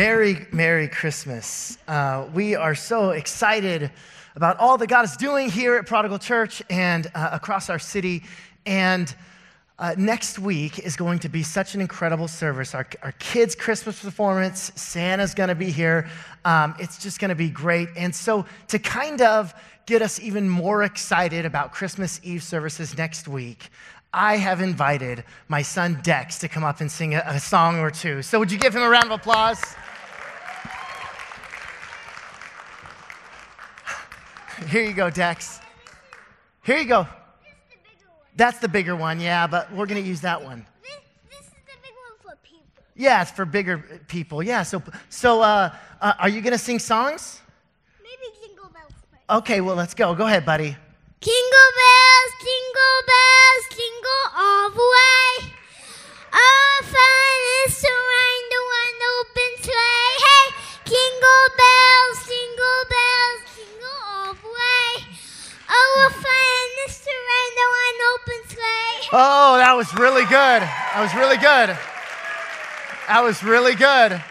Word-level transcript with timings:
Merry, 0.00 0.46
Merry 0.50 0.88
Christmas. 0.88 1.76
Uh, 1.86 2.26
we 2.32 2.54
are 2.54 2.74
so 2.74 3.10
excited 3.10 3.90
about 4.34 4.56
all 4.56 4.78
that 4.78 4.86
God 4.86 5.04
is 5.04 5.14
doing 5.14 5.50
here 5.50 5.74
at 5.74 5.84
Prodigal 5.84 6.18
Church 6.18 6.62
and 6.70 7.06
uh, 7.14 7.28
across 7.32 7.68
our 7.68 7.78
city. 7.78 8.22
And 8.64 9.14
uh, 9.78 9.94
next 9.98 10.38
week 10.38 10.78
is 10.78 10.96
going 10.96 11.18
to 11.18 11.28
be 11.28 11.42
such 11.42 11.74
an 11.74 11.82
incredible 11.82 12.28
service. 12.28 12.74
Our, 12.74 12.86
our 13.02 13.12
kids' 13.18 13.54
Christmas 13.54 14.02
performance, 14.02 14.72
Santa's 14.74 15.34
going 15.34 15.50
to 15.50 15.54
be 15.54 15.70
here. 15.70 16.08
Um, 16.46 16.74
it's 16.78 16.96
just 16.96 17.20
going 17.20 17.28
to 17.28 17.34
be 17.34 17.50
great. 17.50 17.90
And 17.94 18.14
so, 18.14 18.46
to 18.68 18.78
kind 18.78 19.20
of 19.20 19.52
get 19.84 20.00
us 20.00 20.18
even 20.18 20.48
more 20.48 20.82
excited 20.82 21.44
about 21.44 21.72
Christmas 21.72 22.22
Eve 22.22 22.42
services 22.42 22.96
next 22.96 23.28
week, 23.28 23.68
I 24.12 24.36
have 24.36 24.60
invited 24.60 25.24
my 25.48 25.62
son 25.62 26.00
Dex 26.02 26.38
to 26.40 26.48
come 26.48 26.64
up 26.64 26.80
and 26.80 26.90
sing 26.90 27.14
a, 27.14 27.22
a, 27.26 27.38
song 27.38 27.78
or 27.78 27.90
two. 27.90 28.22
So, 28.22 28.40
would 28.40 28.50
you 28.50 28.58
give 28.58 28.74
him 28.74 28.82
a 28.82 28.88
round 28.88 29.06
of 29.06 29.12
applause? 29.12 29.62
Here 34.68 34.82
you 34.82 34.92
go, 34.92 35.10
Dex. 35.10 35.60
Here 36.64 36.78
you 36.78 36.84
go. 36.84 37.06
That's 38.36 38.58
the 38.58 38.68
bigger 38.68 38.94
one, 38.96 39.20
yeah, 39.20 39.46
but 39.46 39.72
we're 39.72 39.86
going 39.86 40.02
to 40.02 40.08
use 40.08 40.20
that 40.22 40.42
one. 40.42 40.66
This, 40.82 40.90
this, 41.30 41.40
is 41.40 41.52
the 41.52 41.76
big 41.82 41.92
one 41.92 42.18
for 42.22 42.38
people. 42.42 42.82
Yeah, 42.96 43.22
it's 43.22 43.30
for 43.30 43.44
bigger 43.44 43.78
people. 44.08 44.42
Yeah, 44.42 44.62
so, 44.62 44.82
so 45.08 45.40
uh, 45.40 45.74
uh, 46.00 46.12
are 46.18 46.28
you 46.28 46.40
going 46.40 46.52
to 46.52 46.58
sing 46.58 46.78
songs? 46.78 47.40
Maybe 48.02 48.32
Jingle 48.40 48.70
Bells 48.70 48.92
first. 49.10 49.22
Okay, 49.30 49.60
well, 49.60 49.76
let's 49.76 49.94
go. 49.94 50.14
Go 50.14 50.26
ahead, 50.26 50.44
buddy. 50.46 50.76
Jingle 51.20 51.68
bells, 51.76 52.09
jingle 52.40 52.98
bells, 53.04 53.62
jingle 53.68 54.24
all 54.32 54.70
the 54.70 54.88
way. 54.96 55.52
Our 56.32 56.76
fun 56.88 57.36
is 57.66 57.76
to 57.84 57.92
ride 57.92 58.46
the 58.48 58.62
one 58.80 58.98
open 59.20 59.52
sleigh. 59.60 60.12
Hey, 60.24 60.46
jingle 60.88 61.44
bells, 61.60 62.16
jingle 62.24 62.80
bells, 62.88 63.40
jingle 63.52 64.00
all 64.08 64.32
the 64.40 64.48
way. 64.48 64.88
Our 65.68 66.10
fun 66.10 66.68
is 66.88 66.96
to 67.04 67.12
ride 67.28 67.54
the 67.60 67.68
one 67.76 67.98
open 68.12 68.40
sleigh. 68.48 69.08
Oh, 69.12 69.58
that 69.58 69.74
was 69.76 69.92
really 69.94 70.24
good. 70.24 70.62
That 70.64 71.00
was 71.00 71.14
really 71.14 71.36
good. 71.36 71.76
That 73.08 73.22
was 73.22 73.42
really 73.42 73.74
good. 73.74 74.22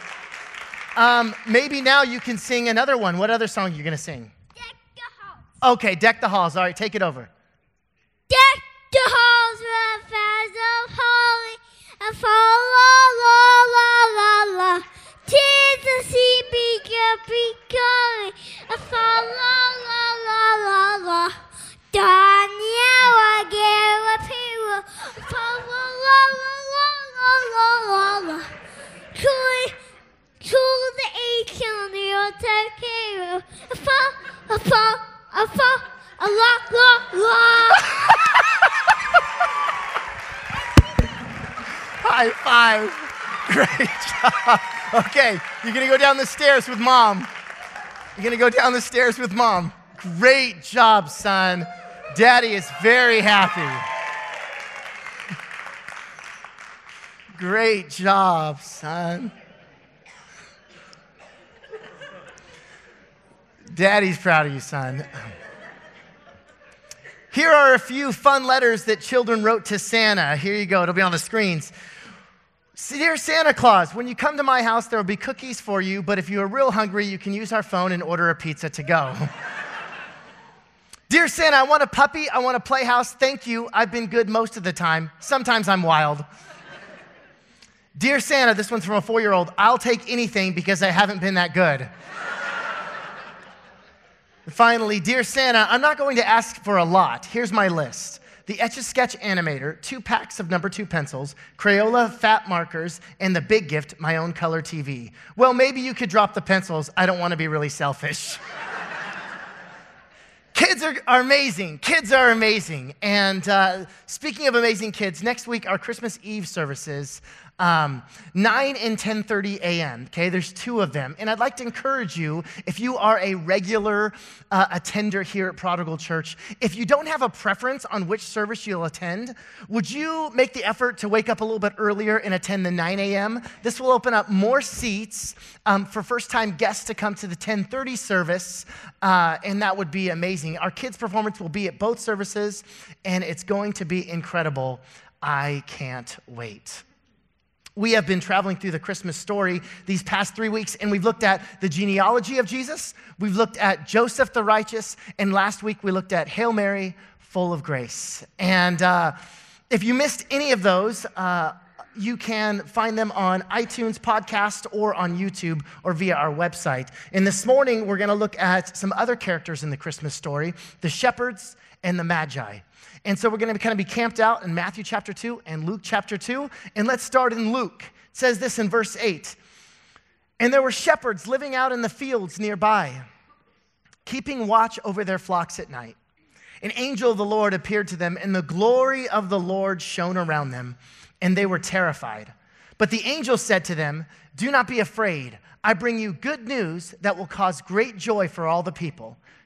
Um, 0.96 1.36
maybe 1.48 1.82
now 1.82 2.02
you 2.02 2.20
can 2.20 2.38
sing 2.38 2.70
another 2.70 2.98
one. 2.98 3.18
What 3.20 3.30
other 3.30 3.48
song 3.48 3.72
are 3.72 3.76
you 3.76 3.84
going 3.84 3.92
to 3.92 3.98
sing? 4.02 4.32
Deck 4.56 4.76
the 4.96 5.02
halls. 5.20 5.76
Okay, 5.76 5.96
Deck 5.96 6.22
the 6.22 6.30
Halls. 6.30 6.56
All 6.58 6.64
right, 6.64 6.76
take 6.76 6.96
it 6.96 7.04
over. 7.04 7.30
Deck 8.30 8.62
the 8.92 9.02
halls 9.06 9.60
with 9.60 10.02
fans 10.14 10.56
of 10.74 10.86
holly 11.02 11.58
and 12.06 12.16
fa 12.16 12.40
la 12.74 12.94
la 13.22 13.42
la 13.76 13.90
la 14.18 14.34
la. 14.60 14.74
Tis 15.26 15.78
the 15.82 15.98
sea 16.12 16.38
beacon 16.52 17.18
becoming 17.26 18.09
Okay, 44.94 45.40
you're 45.64 45.74
to 45.74 45.88
go 45.88 45.98
down 45.98 46.18
the 46.18 46.26
stairs 46.26 46.68
with 46.68 46.80
mom. 46.80 47.28
You're 48.18 48.32
to 48.32 48.38
go 48.38 48.50
down 48.50 48.74
the 48.74 48.82
stairs 48.82 49.20
with 49.20 49.32
mom. 49.32 49.72
Great 50.18 50.64
job, 50.64 51.10
son. 51.10 51.68
Daddy 52.16 52.54
is 52.54 52.68
very 52.82 53.22
happy. 53.22 53.68
Great 57.38 57.90
job, 57.90 58.62
son. 58.62 59.32
Daddy's 63.76 64.18
proud 64.18 64.48
of 64.48 64.54
you, 64.54 64.60
son. 64.60 65.06
Here 67.32 67.52
are 67.52 67.76
a 67.76 67.80
few 67.80 68.12
fun 68.12 68.46
letters 68.46 68.86
that 68.86 69.02
children 69.02 69.44
wrote 69.44 69.66
to 69.66 69.78
Santa. 69.78 70.36
Here 70.36 70.56
you 70.56 70.66
go, 70.66 70.82
it'll 70.82 70.96
be 70.96 71.02
on 71.04 71.12
the 71.12 71.20
screens. 71.20 71.72
Dear 72.88 73.18
Santa 73.18 73.54
Claus, 73.54 73.94
when 73.94 74.08
you 74.08 74.16
come 74.16 74.38
to 74.38 74.44
my 74.44 74.64
house, 74.64 74.88
there 74.88 74.98
will 74.98 75.04
be 75.04 75.18
cookies 75.18 75.60
for 75.60 75.82
you, 75.82 76.02
but 76.02 76.18
if 76.18 76.30
you 76.30 76.42
are 76.42 76.48
real 76.48 76.72
hungry, 76.72 77.06
you 77.06 77.18
can 77.20 77.34
use 77.34 77.52
our 77.52 77.62
phone 77.62 77.92
and 77.92 78.02
order 78.02 78.30
a 78.30 78.36
pizza 78.36 78.70
to 78.70 78.84
go. 78.84 79.14
Dear 81.10 81.28
Santa, 81.28 81.58
I 81.58 81.64
want 81.64 81.84
a 81.84 81.88
puppy, 81.88 82.30
I 82.30 82.40
want 82.40 82.56
a 82.56 82.60
playhouse. 82.60 83.14
Thank 83.14 83.46
you. 83.46 83.70
I've 83.74 83.92
been 83.92 84.08
good 84.08 84.30
most 84.30 84.58
of 84.58 84.64
the 84.64 84.72
time. 84.72 85.12
Sometimes 85.20 85.68
I'm 85.68 85.84
wild. 85.84 86.24
Dear 87.98 88.20
Santa, 88.20 88.54
this 88.54 88.72
one's 88.72 88.86
from 88.86 88.96
a 88.96 89.02
four 89.02 89.20
year 89.20 89.34
old. 89.34 89.52
I'll 89.58 89.78
take 89.78 90.10
anything 90.10 90.54
because 90.54 90.82
I 90.82 90.90
haven't 90.90 91.20
been 91.20 91.34
that 91.34 91.54
good. 91.54 91.90
Finally, 94.48 95.00
dear 95.00 95.24
Santa, 95.24 95.68
I'm 95.70 95.82
not 95.82 95.98
going 95.98 96.16
to 96.16 96.28
ask 96.28 96.64
for 96.64 96.78
a 96.78 96.86
lot. 96.86 97.26
Here's 97.26 97.52
my 97.52 97.68
list 97.68 98.19
the 98.50 98.60
Etch 98.60 98.78
a 98.78 98.84
Sketch 98.84 99.16
animator, 99.20 99.80
two 99.80 100.02
packs 100.02 100.40
of 100.40 100.50
number 100.50 100.70
two 100.70 100.88
pencils, 100.88 101.36
Crayola 101.56 102.12
fat 102.12 102.50
markers, 102.50 103.00
and 103.20 103.36
the 103.36 103.42
big 103.42 103.68
gift, 103.68 103.94
my 104.00 104.18
own 104.18 104.34
color 104.34 104.60
TV. 104.60 105.12
Well, 105.36 105.54
maybe 105.54 105.82
you 105.82 105.94
could 105.94 106.10
drop 106.10 106.34
the 106.34 106.42
pencils. 106.42 106.90
I 106.98 107.06
don't 107.06 107.20
want 107.20 107.30
to 107.30 107.38
be 107.38 107.48
really 107.48 107.70
selfish. 107.70 108.40
Kids 110.56 110.82
are, 110.82 110.96
are, 111.08 111.22
amazing. 111.22 111.78
Kids 111.78 112.12
are 112.12 112.32
amazing. 112.32 112.96
And 113.04 113.48
uh, 113.48 113.86
speaking 114.08 114.48
of 114.48 114.56
amazing 114.56 114.94
kids, 114.94 115.22
next 115.22 115.46
week 115.46 115.70
our 115.70 115.78
Christmas 115.78 116.18
Eve 116.24 116.48
services, 116.48 117.22
um, 117.60 118.02
9 118.34 118.76
and 118.78 118.98
10:30 118.98 119.60
a.m. 119.60 120.06
Okay, 120.08 120.30
there's 120.30 120.54
two 120.54 120.82
of 120.82 120.94
them, 120.94 121.16
and 121.20 121.30
I'd 121.30 121.40
like 121.40 121.58
to 121.58 121.64
encourage 121.64 122.18
you, 122.18 122.44
if 122.66 122.80
you 122.80 122.98
are 122.98 123.20
a 123.20 123.36
regular 123.36 124.14
uh, 124.50 124.66
attender 124.72 125.22
here 125.24 125.50
at 125.50 125.58
Prodigal 125.58 125.98
Church, 125.98 126.38
if 126.62 126.76
you 126.76 126.86
don't 126.86 127.08
have 127.08 127.22
a 127.22 127.30
preference 127.30 127.86
on 127.86 128.08
which 128.08 128.22
service 128.22 128.66
you'll 128.66 128.86
attend, 128.86 129.36
would 129.68 129.90
you 129.90 130.32
make 130.34 130.54
the 130.54 130.64
effort 130.64 130.98
to 131.00 131.10
wake 131.10 131.30
up 131.30 131.42
a 131.42 131.44
little 131.44 131.60
bit 131.60 131.74
earlier 131.78 132.18
and 132.18 132.34
attend 132.34 132.66
the 132.66 132.72
9 132.72 133.00
a.m.? 133.00 133.42
This 133.62 133.80
will 133.80 133.92
open 133.92 134.14
up 134.14 134.30
more 134.30 134.62
seats 134.62 135.36
um, 135.66 135.86
for 135.86 136.02
first-time 136.02 136.56
guests 136.56 136.86
to 136.86 136.94
come 136.94 137.14
to 137.16 137.28
the 137.28 137.36
10:30 137.36 137.98
service, 137.98 138.66
uh, 139.02 139.38
and 139.44 139.62
that 139.62 139.76
would 139.76 139.92
be 139.92 140.10
amazing. 140.10 140.58
Our 140.58 140.72
kids' 140.72 140.98
performance 140.98 141.40
will 141.40 141.50
be 141.50 141.68
at 141.68 141.78
both 141.78 142.00
services, 142.00 142.64
and 143.04 143.24
it's 143.24 143.44
going 143.44 143.74
to 143.74 143.86
be 143.86 144.10
incredible. 144.10 144.80
I 145.22 145.64
can't 145.68 146.16
wait. 146.28 146.84
We 147.80 147.94
have 147.94 148.06
been 148.06 148.20
traveling 148.20 148.58
through 148.58 148.72
the 148.72 148.80
Christmas 148.80 149.16
story 149.16 149.62
these 149.86 150.04
past 150.04 150.36
three 150.36 150.50
weeks, 150.50 150.76
and 150.76 150.92
we've 150.92 151.06
looked 151.06 151.24
at 151.24 151.42
the 151.62 151.70
genealogy 151.70 152.38
of 152.38 152.46
Jesus. 152.46 152.94
We've 153.20 153.38
looked 153.38 153.56
at 153.56 153.88
Joseph 153.88 154.34
the 154.34 154.44
righteous, 154.44 154.98
and 155.18 155.32
last 155.32 155.64
week 155.64 155.82
we 155.82 155.92
looked 155.92 156.12
at 156.12 156.28
Hail 156.28 156.52
Mary, 156.52 156.94
full 157.20 157.54
of 157.54 157.64
grace. 157.64 158.26
And 158.38 158.82
uh, 158.82 159.14
if 159.70 159.82
you 159.82 159.94
missed 159.94 160.26
any 160.30 160.52
of 160.52 160.62
those, 160.62 161.06
uh, 161.16 161.54
you 161.98 162.18
can 162.18 162.60
find 162.64 162.98
them 162.98 163.14
on 163.14 163.44
iTunes 163.44 163.98
podcast 163.98 164.68
or 164.74 164.94
on 164.94 165.18
YouTube 165.18 165.62
or 165.86 165.94
via 165.94 166.16
our 166.16 166.36
website. 166.36 166.90
And 167.14 167.26
this 167.26 167.46
morning, 167.46 167.88
we're 167.88 167.96
going 167.96 168.10
to 168.10 168.14
look 168.14 168.38
at 168.38 168.76
some 168.76 168.92
other 168.98 169.16
characters 169.16 169.64
in 169.64 169.70
the 169.70 169.78
Christmas 169.78 170.14
story 170.14 170.54
the 170.82 170.90
shepherds 170.90 171.56
and 171.82 171.98
the 171.98 172.04
magi. 172.04 172.60
And 173.06 173.18
so 173.18 173.30
we're 173.30 173.38
going 173.38 173.54
to 173.54 173.60
kind 173.60 173.72
of 173.72 173.78
be 173.78 173.84
camped 173.84 174.20
out 174.20 174.44
in 174.44 174.54
Matthew 174.54 174.84
chapter 174.84 175.14
2 175.14 175.44
and 175.46 175.66
Luke 175.66 175.82
chapter 175.84 176.18
2. 176.18 176.50
And 176.76 176.88
let's 176.88 177.04
start 177.04 177.34
in 177.34 177.52
Luke. 177.52 177.84
It 177.84 178.18
says 178.18 178.40
this 178.40 178.60
in 178.60 178.70
verse 178.70 178.98
8 178.98 179.36
And 180.40 180.54
there 180.54 180.62
were 180.62 180.72
shepherds 180.72 181.28
living 181.28 181.56
out 181.56 181.72
in 181.72 181.82
the 181.82 181.90
fields 181.90 182.40
nearby, 182.40 183.02
keeping 184.06 184.48
watch 184.48 184.80
over 184.84 185.04
their 185.04 185.20
flocks 185.20 185.60
at 185.60 185.70
night. 185.70 185.96
An 186.62 186.74
angel 186.76 187.12
of 187.12 187.18
the 187.18 187.26
Lord 187.26 187.54
appeared 187.54 187.88
to 187.90 187.96
them, 187.96 188.18
and 188.22 188.36
the 188.36 188.42
glory 188.42 189.08
of 189.08 189.30
the 189.30 189.40
Lord 189.40 189.82
shone 189.82 190.18
around 190.18 190.52
them, 190.52 190.78
and 191.22 191.38
they 191.38 191.46
were 191.46 191.60
terrified. 191.60 192.34
But 192.78 192.92
the 192.92 193.04
angel 193.06 193.38
said 193.38 193.64
to 193.66 193.76
them, 193.76 194.06
Do 194.36 194.52
not 194.52 194.68
be 194.68 194.80
afraid. 194.80 195.38
I 195.64 195.74
bring 195.74 196.00
you 196.00 196.14
good 196.14 196.48
news 196.48 196.96
that 197.02 197.18
will 197.18 197.28
cause 197.28 197.62
great 197.62 197.98
joy 197.98 198.28
for 198.28 198.48
all 198.48 198.64
the 198.64 198.72
people. 198.72 199.18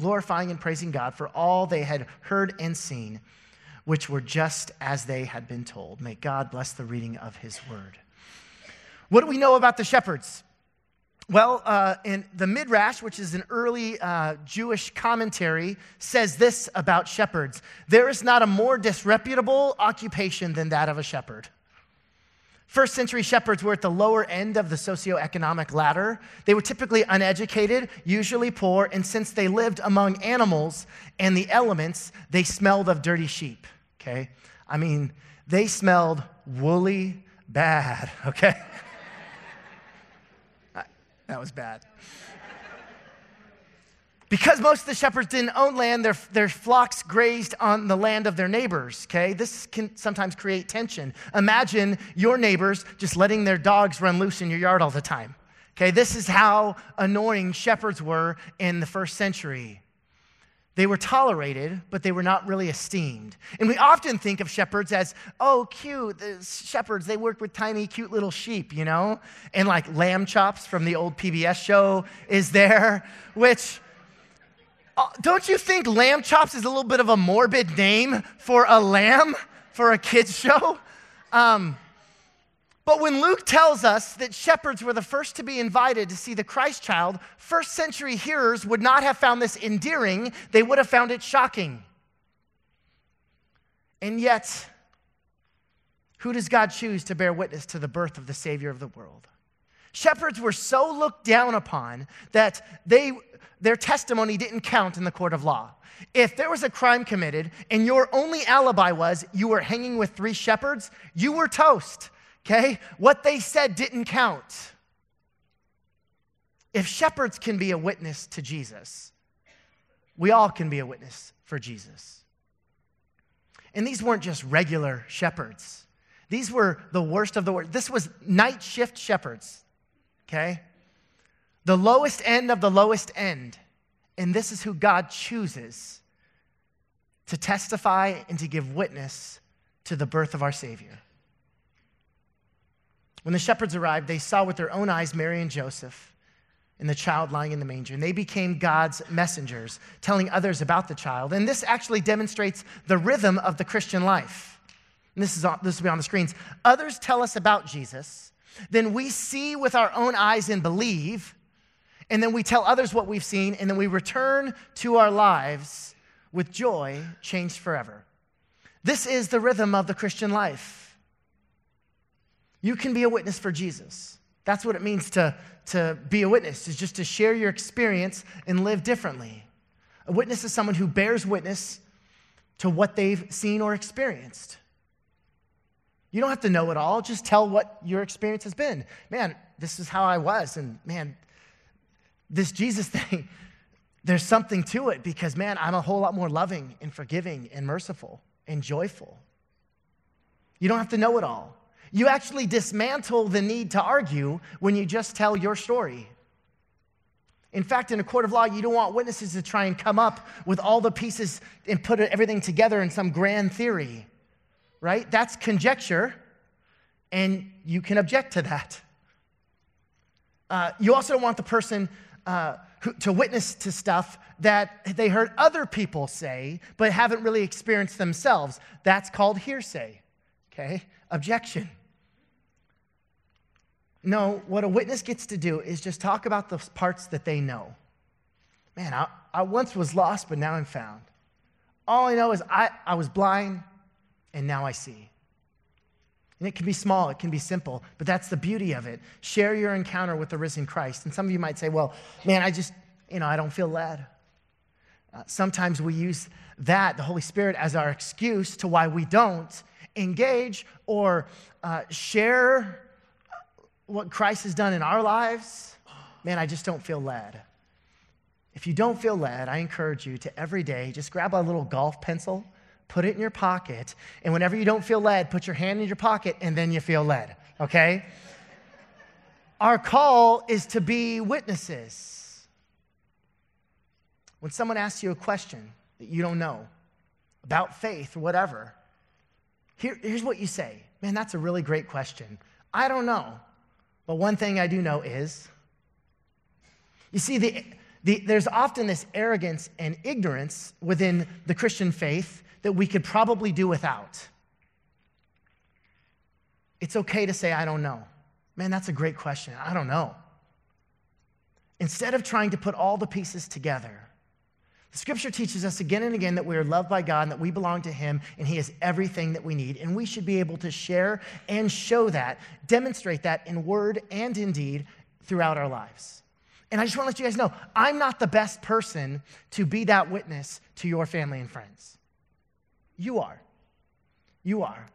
glorifying 0.00 0.50
and 0.50 0.58
praising 0.58 0.90
God 0.90 1.14
for 1.14 1.28
all 1.28 1.66
they 1.66 1.82
had 1.82 2.06
heard 2.22 2.54
and 2.58 2.76
seen, 2.76 3.20
which 3.84 4.08
were 4.08 4.20
just 4.20 4.72
as 4.80 5.04
they 5.04 5.24
had 5.24 5.46
been 5.46 5.64
told. 5.64 6.00
May 6.00 6.14
God 6.14 6.50
bless 6.50 6.72
the 6.72 6.84
reading 6.84 7.16
of 7.18 7.36
his 7.36 7.60
word. 7.70 7.98
What 9.10 9.20
do 9.20 9.26
we 9.26 9.38
know 9.38 9.56
about 9.56 9.76
the 9.76 9.84
shepherds? 9.84 10.42
Well, 11.28 11.62
uh, 11.64 11.94
in 12.04 12.24
the 12.34 12.48
Midrash, 12.48 13.02
which 13.02 13.20
is 13.20 13.34
an 13.34 13.44
early 13.50 14.00
uh, 14.00 14.36
Jewish 14.44 14.90
commentary, 14.94 15.76
says 16.00 16.36
this 16.36 16.68
about 16.74 17.06
shepherds 17.06 17.62
There 17.88 18.08
is 18.08 18.24
not 18.24 18.42
a 18.42 18.46
more 18.46 18.78
disreputable 18.78 19.76
occupation 19.78 20.54
than 20.54 20.70
that 20.70 20.88
of 20.88 20.98
a 20.98 21.04
shepherd. 21.04 21.48
First 22.70 22.94
century 22.94 23.24
shepherds 23.24 23.64
were 23.64 23.72
at 23.72 23.82
the 23.82 23.90
lower 23.90 24.24
end 24.26 24.56
of 24.56 24.70
the 24.70 24.76
socioeconomic 24.76 25.74
ladder. 25.74 26.20
They 26.44 26.54
were 26.54 26.62
typically 26.62 27.02
uneducated, 27.02 27.88
usually 28.04 28.52
poor, 28.52 28.88
and 28.92 29.04
since 29.04 29.32
they 29.32 29.48
lived 29.48 29.80
among 29.82 30.22
animals 30.22 30.86
and 31.18 31.36
the 31.36 31.50
elements, 31.50 32.12
they 32.30 32.44
smelled 32.44 32.88
of 32.88 33.02
dirty 33.02 33.26
sheep, 33.26 33.66
okay? 34.00 34.30
I 34.68 34.76
mean, 34.76 35.12
they 35.48 35.66
smelled 35.66 36.22
woolly 36.46 37.24
bad, 37.48 38.08
okay? 38.26 38.54
that 41.26 41.40
was 41.40 41.50
bad. 41.50 41.84
Because 44.30 44.60
most 44.60 44.82
of 44.82 44.86
the 44.86 44.94
shepherds 44.94 45.26
didn't 45.26 45.50
own 45.56 45.74
land, 45.76 46.04
their, 46.04 46.16
their 46.32 46.48
flocks 46.48 47.02
grazed 47.02 47.56
on 47.58 47.88
the 47.88 47.96
land 47.96 48.28
of 48.28 48.36
their 48.36 48.46
neighbors, 48.46 49.06
okay? 49.10 49.32
This 49.32 49.66
can 49.66 49.94
sometimes 49.96 50.36
create 50.36 50.68
tension. 50.68 51.12
Imagine 51.34 51.98
your 52.14 52.38
neighbors 52.38 52.84
just 52.96 53.16
letting 53.16 53.42
their 53.42 53.58
dogs 53.58 54.00
run 54.00 54.20
loose 54.20 54.40
in 54.40 54.48
your 54.48 54.60
yard 54.60 54.82
all 54.82 54.90
the 54.90 55.00
time, 55.00 55.34
okay? 55.76 55.90
This 55.90 56.14
is 56.14 56.28
how 56.28 56.76
annoying 56.96 57.50
shepherds 57.50 58.00
were 58.00 58.36
in 58.60 58.78
the 58.78 58.86
first 58.86 59.16
century. 59.16 59.82
They 60.76 60.86
were 60.86 60.96
tolerated, 60.96 61.82
but 61.90 62.04
they 62.04 62.12
were 62.12 62.22
not 62.22 62.46
really 62.46 62.68
esteemed. 62.68 63.36
And 63.58 63.68
we 63.68 63.76
often 63.78 64.16
think 64.16 64.38
of 64.38 64.48
shepherds 64.48 64.92
as, 64.92 65.16
oh, 65.40 65.66
cute. 65.68 66.20
The 66.20 66.38
shepherds, 66.40 67.04
they 67.04 67.16
work 67.16 67.40
with 67.40 67.52
tiny, 67.52 67.88
cute 67.88 68.12
little 68.12 68.30
sheep, 68.30 68.72
you 68.72 68.84
know? 68.84 69.18
And 69.52 69.66
like 69.66 69.92
lamb 69.96 70.24
chops 70.24 70.68
from 70.68 70.84
the 70.84 70.94
old 70.94 71.18
PBS 71.18 71.56
show 71.56 72.04
is 72.28 72.52
there, 72.52 73.04
which 73.34 73.80
don't 75.20 75.48
you 75.48 75.58
think 75.58 75.86
lamb 75.86 76.22
chops 76.22 76.54
is 76.54 76.64
a 76.64 76.68
little 76.68 76.84
bit 76.84 77.00
of 77.00 77.08
a 77.08 77.16
morbid 77.16 77.76
name 77.76 78.22
for 78.38 78.66
a 78.68 78.80
lamb 78.80 79.34
for 79.72 79.92
a 79.92 79.98
kids 79.98 80.38
show? 80.38 80.78
Um, 81.32 81.76
but 82.84 83.00
when 83.00 83.20
Luke 83.20 83.46
tells 83.46 83.84
us 83.84 84.14
that 84.14 84.34
shepherds 84.34 84.82
were 84.82 84.92
the 84.92 85.02
first 85.02 85.36
to 85.36 85.42
be 85.42 85.60
invited 85.60 86.08
to 86.08 86.16
see 86.16 86.34
the 86.34 86.42
Christ 86.42 86.82
child, 86.82 87.20
first 87.36 87.72
century 87.72 88.16
hearers 88.16 88.66
would 88.66 88.82
not 88.82 89.02
have 89.02 89.16
found 89.16 89.40
this 89.40 89.56
endearing, 89.56 90.32
they 90.50 90.62
would 90.62 90.78
have 90.78 90.88
found 90.88 91.12
it 91.12 91.22
shocking. 91.22 91.84
And 94.02 94.20
yet, 94.20 94.66
who 96.18 96.32
does 96.32 96.48
God 96.48 96.68
choose 96.68 97.04
to 97.04 97.14
bear 97.14 97.32
witness 97.32 97.64
to 97.66 97.78
the 97.78 97.88
birth 97.88 98.18
of 98.18 98.26
the 98.26 98.34
Savior 98.34 98.70
of 98.70 98.80
the 98.80 98.88
world? 98.88 99.28
Shepherds 99.92 100.40
were 100.40 100.52
so 100.52 100.92
looked 100.92 101.24
down 101.24 101.54
upon 101.54 102.06
that 102.32 102.80
they 102.86 103.12
their 103.60 103.76
testimony 103.76 104.36
didn't 104.36 104.62
count 104.62 104.96
in 104.96 105.04
the 105.04 105.10
court 105.10 105.32
of 105.32 105.44
law. 105.44 105.70
If 106.14 106.36
there 106.36 106.50
was 106.50 106.62
a 106.62 106.70
crime 106.70 107.04
committed 107.04 107.50
and 107.70 107.84
your 107.84 108.08
only 108.12 108.44
alibi 108.46 108.92
was 108.92 109.24
you 109.34 109.48
were 109.48 109.60
hanging 109.60 109.98
with 109.98 110.10
three 110.10 110.32
shepherds, 110.32 110.90
you 111.14 111.32
were 111.32 111.46
toast, 111.46 112.10
okay? 112.46 112.78
What 112.96 113.22
they 113.22 113.38
said 113.38 113.74
didn't 113.74 114.06
count. 114.06 114.72
If 116.72 116.86
shepherds 116.86 117.38
can 117.38 117.58
be 117.58 117.72
a 117.72 117.78
witness 117.78 118.26
to 118.28 118.42
Jesus, 118.42 119.12
we 120.16 120.30
all 120.30 120.48
can 120.48 120.70
be 120.70 120.78
a 120.78 120.86
witness 120.86 121.32
for 121.44 121.58
Jesus. 121.58 122.24
And 123.74 123.86
these 123.86 124.02
weren't 124.02 124.22
just 124.22 124.42
regular 124.44 125.04
shepherds. 125.08 125.84
These 126.28 126.50
were 126.50 126.80
the 126.92 127.02
worst 127.02 127.36
of 127.36 127.44
the 127.44 127.52
worst. 127.52 127.72
This 127.72 127.90
was 127.90 128.08
night 128.24 128.62
shift 128.62 128.96
shepherds, 128.96 129.64
okay? 130.30 130.60
the 131.64 131.76
lowest 131.76 132.22
end 132.24 132.50
of 132.50 132.60
the 132.60 132.70
lowest 132.70 133.12
end. 133.14 133.58
And 134.18 134.34
this 134.34 134.52
is 134.52 134.62
who 134.62 134.74
God 134.74 135.10
chooses 135.10 136.00
to 137.26 137.36
testify 137.36 138.22
and 138.28 138.38
to 138.38 138.48
give 138.48 138.74
witness 138.74 139.40
to 139.84 139.96
the 139.96 140.06
birth 140.06 140.34
of 140.34 140.42
our 140.42 140.52
Savior. 140.52 140.98
When 143.22 143.32
the 143.32 143.38
shepherds 143.38 143.76
arrived, 143.76 144.08
they 144.08 144.18
saw 144.18 144.44
with 144.44 144.56
their 144.56 144.72
own 144.72 144.88
eyes 144.88 145.14
Mary 145.14 145.40
and 145.40 145.50
Joseph 145.50 146.14
and 146.78 146.88
the 146.88 146.94
child 146.94 147.30
lying 147.30 147.52
in 147.52 147.60
the 147.60 147.66
manger. 147.66 147.92
And 147.92 148.02
they 148.02 148.12
became 148.12 148.58
God's 148.58 149.02
messengers, 149.10 149.78
telling 150.00 150.30
others 150.30 150.62
about 150.62 150.88
the 150.88 150.94
child. 150.94 151.34
And 151.34 151.46
this 151.46 151.62
actually 151.62 152.00
demonstrates 152.00 152.64
the 152.86 152.96
rhythm 152.96 153.38
of 153.38 153.58
the 153.58 153.64
Christian 153.64 154.04
life. 154.04 154.58
And 155.14 155.22
this, 155.22 155.36
is 155.36 155.44
this 155.62 155.78
will 155.78 155.84
be 155.84 155.88
on 155.90 155.98
the 155.98 156.02
screens. 156.02 156.34
Others 156.64 156.98
tell 156.98 157.22
us 157.22 157.36
about 157.36 157.66
Jesus, 157.66 158.32
then 158.70 158.92
we 158.92 159.10
see 159.10 159.56
with 159.56 159.74
our 159.74 159.92
own 159.94 160.14
eyes 160.14 160.48
and 160.48 160.62
believe 160.62 161.34
and 162.10 162.20
then 162.20 162.32
we 162.32 162.42
tell 162.42 162.64
others 162.64 162.92
what 162.92 163.06
we've 163.06 163.24
seen, 163.24 163.54
and 163.54 163.70
then 163.70 163.76
we 163.76 163.86
return 163.86 164.52
to 164.76 164.96
our 164.96 165.12
lives 165.12 165.94
with 166.32 166.50
joy 166.50 167.00
changed 167.22 167.58
forever. 167.58 168.04
This 168.82 169.06
is 169.06 169.28
the 169.28 169.38
rhythm 169.38 169.74
of 169.74 169.86
the 169.86 169.94
Christian 169.94 170.32
life. 170.32 170.98
You 172.60 172.74
can 172.74 172.92
be 172.92 173.04
a 173.04 173.08
witness 173.08 173.38
for 173.38 173.52
Jesus. 173.52 174.18
That's 174.44 174.64
what 174.64 174.74
it 174.74 174.82
means 174.82 175.10
to, 175.10 175.36
to 175.66 175.96
be 176.08 176.22
a 176.22 176.28
witness, 176.28 176.66
is 176.66 176.76
just 176.76 176.96
to 176.96 177.04
share 177.04 177.32
your 177.32 177.48
experience 177.48 178.24
and 178.46 178.64
live 178.64 178.82
differently. 178.82 179.44
A 180.08 180.12
witness 180.12 180.42
is 180.42 180.52
someone 180.52 180.74
who 180.74 180.88
bears 180.88 181.24
witness 181.24 181.80
to 182.58 182.68
what 182.68 182.96
they've 182.96 183.24
seen 183.30 183.60
or 183.60 183.72
experienced. 183.72 184.58
You 186.10 186.20
don't 186.20 186.30
have 186.30 186.40
to 186.40 186.50
know 186.50 186.70
it 186.70 186.76
all, 186.76 187.02
just 187.02 187.24
tell 187.24 187.48
what 187.48 187.78
your 187.84 188.02
experience 188.02 188.44
has 188.44 188.54
been. 188.54 188.84
Man, 189.10 189.36
this 189.58 189.78
is 189.78 189.88
how 189.88 190.02
I 190.04 190.18
was, 190.18 190.56
and 190.56 190.78
man, 190.84 191.16
this 192.28 192.52
Jesus 192.52 192.88
thing, 192.96 193.28
there's 194.02 194.22
something 194.22 194.62
to 194.64 194.88
it 194.88 195.02
because, 195.02 195.36
man, 195.36 195.58
I'm 195.60 195.74
a 195.74 195.80
whole 195.80 196.00
lot 196.00 196.14
more 196.14 196.28
loving 196.28 196.74
and 196.80 196.92
forgiving 196.92 197.50
and 197.52 197.66
merciful 197.66 198.20
and 198.46 198.62
joyful. 198.62 199.16
You 200.58 200.68
don't 200.68 200.78
have 200.78 200.88
to 200.90 200.98
know 200.98 201.18
it 201.18 201.24
all. 201.24 201.56
You 201.92 202.06
actually 202.06 202.46
dismantle 202.46 203.28
the 203.28 203.42
need 203.42 203.72
to 203.72 203.82
argue 203.82 204.40
when 204.60 204.76
you 204.76 204.86
just 204.86 205.16
tell 205.16 205.36
your 205.36 205.56
story. 205.56 206.08
In 207.52 207.64
fact, 207.64 207.90
in 207.90 207.98
a 207.98 208.04
court 208.04 208.24
of 208.24 208.32
law, 208.32 208.44
you 208.44 208.62
don't 208.62 208.74
want 208.74 208.94
witnesses 208.94 209.32
to 209.32 209.42
try 209.42 209.64
and 209.64 209.76
come 209.76 209.98
up 209.98 210.26
with 210.46 210.60
all 210.60 210.80
the 210.80 210.92
pieces 210.92 211.40
and 211.66 211.82
put 211.82 211.98
everything 211.98 212.40
together 212.40 212.80
in 212.80 212.90
some 212.90 213.10
grand 213.10 213.52
theory, 213.52 214.06
right? 214.80 215.10
That's 215.10 215.36
conjecture, 215.36 216.14
and 217.12 217.50
you 217.64 217.80
can 217.80 217.98
object 217.98 218.32
to 218.34 218.42
that. 218.42 218.80
Uh, 220.48 220.72
you 220.80 220.94
also 220.94 221.14
don't 221.14 221.22
want 221.22 221.36
the 221.36 221.42
person 221.42 221.88
uh, 222.26 222.56
who, 222.80 222.92
to 222.94 223.12
witness 223.12 223.54
to 223.54 223.72
stuff 223.72 224.18
that 224.40 224.96
they 224.96 225.08
heard 225.08 225.30
other 225.36 225.66
people 225.66 226.06
say, 226.06 226.60
but 226.76 226.92
haven't 226.92 227.22
really 227.22 227.42
experienced 227.42 227.98
themselves. 227.98 228.58
That's 228.84 229.10
called 229.10 229.38
hearsay, 229.38 230.00
okay? 230.52 230.82
Objection. 231.10 231.68
No, 234.02 234.42
what 234.46 234.64
a 234.64 234.68
witness 234.68 235.02
gets 235.02 235.26
to 235.26 235.36
do 235.36 235.60
is 235.60 235.80
just 235.80 236.00
talk 236.00 236.24
about 236.24 236.48
the 236.48 236.58
parts 236.74 237.06
that 237.08 237.24
they 237.24 237.40
know. 237.40 237.74
Man, 238.76 238.94
I, 238.94 239.08
I 239.34 239.42
once 239.42 239.76
was 239.76 239.94
lost, 239.94 240.28
but 240.28 240.38
now 240.38 240.54
I'm 240.54 240.64
found. 240.64 241.02
All 241.86 242.06
I 242.06 242.14
know 242.14 242.32
is 242.32 242.42
I, 242.48 242.70
I 242.86 242.94
was 242.94 243.08
blind, 243.08 243.62
and 244.32 244.46
now 244.46 244.64
I 244.64 244.72
see. 244.72 245.10
And 246.38 246.48
it 246.48 246.54
can 246.54 246.64
be 246.64 246.72
small, 246.72 247.10
it 247.10 247.18
can 247.18 247.30
be 247.30 247.38
simple, 247.38 247.82
but 247.98 248.06
that's 248.06 248.28
the 248.28 248.36
beauty 248.36 248.72
of 248.72 248.86
it. 248.86 249.00
Share 249.20 249.54
your 249.54 249.74
encounter 249.74 250.16
with 250.16 250.30
the 250.30 250.38
risen 250.38 250.64
Christ. 250.64 251.04
And 251.04 251.12
some 251.12 251.26
of 251.26 251.32
you 251.32 251.38
might 251.38 251.58
say, 251.58 251.68
well, 251.68 251.92
man, 252.24 252.42
I 252.42 252.50
just, 252.50 252.72
you 253.10 253.20
know, 253.20 253.26
I 253.26 253.36
don't 253.36 253.52
feel 253.52 253.68
led. 253.68 254.06
Uh, 255.12 255.22
sometimes 255.26 255.82
we 255.82 255.92
use 255.92 256.28
that, 256.58 256.96
the 256.96 257.02
Holy 257.02 257.20
Spirit, 257.20 257.56
as 257.56 257.76
our 257.76 257.90
excuse 257.90 258.56
to 258.58 258.68
why 258.68 258.86
we 258.88 259.04
don't 259.04 259.62
engage 259.96 260.64
or 260.86 261.26
uh, 261.62 261.82
share 261.90 262.86
what 263.86 264.10
Christ 264.10 264.44
has 264.44 264.54
done 264.54 264.72
in 264.72 264.82
our 264.82 265.02
lives. 265.02 265.76
Man, 266.24 266.38
I 266.38 266.46
just 266.46 266.64
don't 266.64 266.82
feel 266.82 267.00
led. 267.00 267.42
if 268.54 268.66
you 268.66 268.72
don't 268.72 269.00
feel 269.00 269.16
led, 269.16 269.48
I 269.48 269.58
encourage 269.58 270.06
you 270.06 270.18
to 270.18 270.38
every 270.38 270.62
day 270.62 270.92
just 270.92 271.10
grab 271.10 271.34
a 271.34 271.40
little 271.40 271.64
golf 271.64 272.00
pencil, 272.00 272.44
put 272.90 273.04
it 273.04 273.14
in 273.14 273.20
your 273.20 273.30
pocket, 273.30 273.94
and 274.22 274.32
whenever 274.32 274.56
you 274.56 274.64
don't 274.64 274.84
feel 274.84 275.00
led, 275.00 275.30
put 275.30 275.46
your 275.46 275.54
hand 275.54 275.80
in 275.80 275.86
your 275.86 275.96
pocket 275.96 276.36
and 276.40 276.56
then 276.56 276.72
you 276.72 276.80
feel 276.80 277.04
led, 277.04 277.36
okay? 277.60 278.04
Our 279.60 279.78
call 279.78 280.44
is 280.48 280.66
to 280.66 280.80
be 280.80 281.20
witnesses. 281.20 282.46
When 284.40 284.50
someone 284.50 284.76
asks 284.76 285.02
you 285.02 285.12
a 285.12 285.14
question 285.14 285.72
that 286.00 286.08
you 286.08 286.20
don't 286.20 286.38
know 286.38 286.66
about 287.44 287.80
faith 287.80 288.16
or 288.16 288.20
whatever, 288.20 288.74
here, 289.76 289.98
here's 290.02 290.22
what 290.22 290.38
you 290.38 290.46
say 290.46 290.82
Man, 291.02 291.14
that's 291.14 291.32
a 291.32 291.38
really 291.38 291.62
great 291.62 291.88
question. 291.88 292.38
I 292.74 292.88
don't 292.88 293.06
know. 293.06 293.40
But 294.06 294.16
one 294.16 294.36
thing 294.36 294.60
I 294.60 294.66
do 294.66 294.82
know 294.82 295.00
is 295.00 295.48
you 297.12 297.18
see, 297.18 297.38
the, 297.38 297.64
the, 298.04 298.22
there's 298.26 298.46
often 298.46 298.86
this 298.86 299.06
arrogance 299.14 299.70
and 299.78 299.96
ignorance 300.04 300.74
within 300.82 301.26
the 301.46 301.54
Christian 301.54 301.90
faith 301.90 302.42
that 302.62 302.72
we 302.72 302.86
could 302.86 303.04
probably 303.04 303.52
do 303.52 303.68
without. 303.68 304.28
It's 306.80 306.96
okay 306.96 307.26
to 307.26 307.32
say, 307.32 307.52
I 307.52 307.64
don't 307.64 307.82
know. 307.82 308.02
Man, 308.56 308.70
that's 308.70 308.88
a 308.88 308.92
great 308.92 309.16
question. 309.16 309.54
I 309.62 309.74
don't 309.74 309.86
know. 309.86 310.14
Instead 311.78 312.14
of 312.14 312.22
trying 312.22 312.50
to 312.50 312.58
put 312.58 312.74
all 312.74 312.96
the 312.96 313.06
pieces 313.06 313.48
together, 313.48 314.08
the 314.92 314.98
scripture 314.98 315.30
teaches 315.30 315.64
us 315.64 315.80
again 315.80 316.02
and 316.02 316.14
again 316.14 316.34
that 316.34 316.44
we 316.44 316.56
are 316.56 316.64
loved 316.64 316.88
by 316.88 317.00
God 317.00 317.22
and 317.22 317.32
that 317.32 317.38
we 317.38 317.50
belong 317.50 317.80
to 317.82 317.92
Him 317.92 318.20
and 318.38 318.46
He 318.46 318.56
has 318.56 318.72
everything 318.82 319.32
that 319.34 319.44
we 319.44 319.54
need. 319.54 319.76
And 319.76 319.94
we 319.94 320.04
should 320.04 320.26
be 320.26 320.40
able 320.40 320.56
to 320.58 320.70
share 320.70 321.20
and 321.48 321.70
show 321.70 322.10
that, 322.10 322.40
demonstrate 322.66 323.22
that 323.22 323.46
in 323.46 323.64
word 323.64 324.02
and 324.10 324.36
in 324.36 324.52
deed 324.52 324.86
throughout 325.22 325.56
our 325.56 325.68
lives. 325.68 326.22
And 326.72 326.80
I 326.80 326.84
just 326.84 326.96
want 326.96 327.06
to 327.06 327.10
let 327.10 327.18
you 327.18 327.24
guys 327.24 327.36
know 327.36 327.52
I'm 327.74 327.98
not 327.98 328.18
the 328.18 328.26
best 328.26 328.62
person 328.62 329.22
to 329.52 329.64
be 329.64 329.84
that 329.84 330.10
witness 330.10 330.60
to 330.76 330.88
your 330.88 331.06
family 331.06 331.40
and 331.40 331.50
friends. 331.50 331.98
You 333.00 333.18
are. 333.20 333.40
You 334.42 334.62
are. 334.62 334.90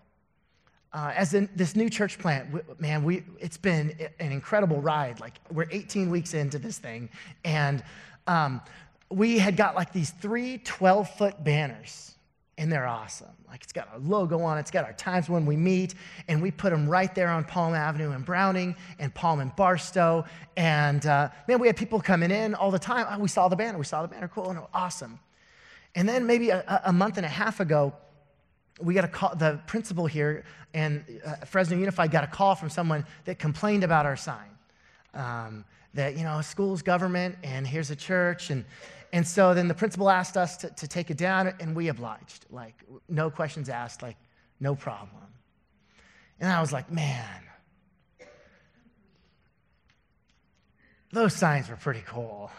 Uh, 0.93 1.11
as 1.15 1.33
in 1.33 1.49
this 1.55 1.75
new 1.75 1.89
church 1.89 2.19
plant, 2.19 2.79
man, 2.79 3.03
we, 3.03 3.23
it's 3.39 3.57
been 3.57 3.95
an 4.19 4.31
incredible 4.31 4.79
ride. 4.79 5.19
Like, 5.19 5.39
we're 5.51 5.65
18 5.71 6.11
weeks 6.11 6.35
into 6.35 6.59
this 6.59 6.77
thing, 6.77 7.09
and 7.43 7.83
um, 8.27 8.61
we 9.09 9.39
had 9.39 9.57
got 9.57 9.73
like 9.73 9.91
these 9.91 10.11
three 10.11 10.59
12 10.59 11.09
foot 11.15 11.43
banners, 11.43 12.13
and 12.59 12.71
they're 12.71 12.87
awesome. 12.87 13.27
Like 13.47 13.63
it's 13.63 13.73
got 13.73 13.89
our 13.91 13.99
logo 13.99 14.39
on 14.39 14.57
it, 14.57 14.61
it's 14.61 14.71
got 14.71 14.85
our 14.85 14.93
times 14.93 15.27
when 15.27 15.47
we 15.47 15.57
meet, 15.57 15.95
and 16.27 16.43
we 16.43 16.51
put 16.51 16.69
them 16.69 16.87
right 16.87 17.13
there 17.13 17.29
on 17.29 17.43
Palm 17.43 17.73
Avenue 17.73 18.11
and 18.11 18.23
Browning 18.23 18.75
and 18.99 19.13
Palm 19.13 19.39
and 19.39 19.53
Barstow. 19.55 20.25
And 20.57 21.05
uh, 21.07 21.29
man, 21.47 21.59
we 21.59 21.65
had 21.65 21.75
people 21.75 21.99
coming 21.99 22.29
in 22.29 22.53
all 22.53 22.69
the 22.69 22.79
time. 22.79 23.07
Oh, 23.09 23.19
we 23.19 23.29
saw 23.29 23.47
the 23.47 23.55
banner, 23.55 23.79
we 23.79 23.85
saw 23.85 24.03
the 24.03 24.07
banner, 24.07 24.27
cool, 24.27 24.51
and 24.51 24.59
awesome. 24.75 25.19
And 25.95 26.07
then 26.07 26.25
maybe 26.27 26.49
a, 26.49 26.81
a 26.85 26.93
month 26.93 27.17
and 27.17 27.25
a 27.25 27.29
half 27.29 27.59
ago, 27.59 27.93
we 28.81 28.93
got 28.93 29.05
a 29.05 29.07
call, 29.07 29.35
the 29.35 29.59
principal 29.65 30.05
here 30.05 30.43
and 30.73 31.05
uh, 31.25 31.35
Fresno 31.45 31.77
Unified 31.77 32.11
got 32.11 32.25
a 32.25 32.27
call 32.27 32.53
from 32.53 32.69
someone 32.69 33.05
that 33.23 33.39
complained 33.39 33.85
about 33.85 34.05
our 34.05 34.17
sign. 34.17 34.49
Um, 35.13 35.63
that, 35.93 36.17
you 36.17 36.23
know, 36.23 36.41
school's 36.41 36.81
government 36.81 37.37
and 37.41 37.65
here's 37.65 37.89
a 37.89 37.95
church. 37.95 38.49
And, 38.49 38.65
and 39.13 39.25
so 39.25 39.53
then 39.53 39.69
the 39.69 39.73
principal 39.73 40.09
asked 40.09 40.35
us 40.35 40.57
to, 40.57 40.69
to 40.71 40.87
take 40.89 41.09
it 41.09 41.17
down, 41.17 41.53
and 41.61 41.73
we 41.73 41.87
obliged. 41.87 42.45
Like, 42.49 42.75
no 43.07 43.29
questions 43.29 43.69
asked, 43.69 44.01
like, 44.01 44.17
no 44.59 44.75
problem. 44.75 45.09
And 46.41 46.51
I 46.51 46.59
was 46.59 46.73
like, 46.73 46.91
man, 46.91 47.43
those 51.13 51.33
signs 51.33 51.69
were 51.69 51.77
pretty 51.77 52.03
cool. 52.05 52.51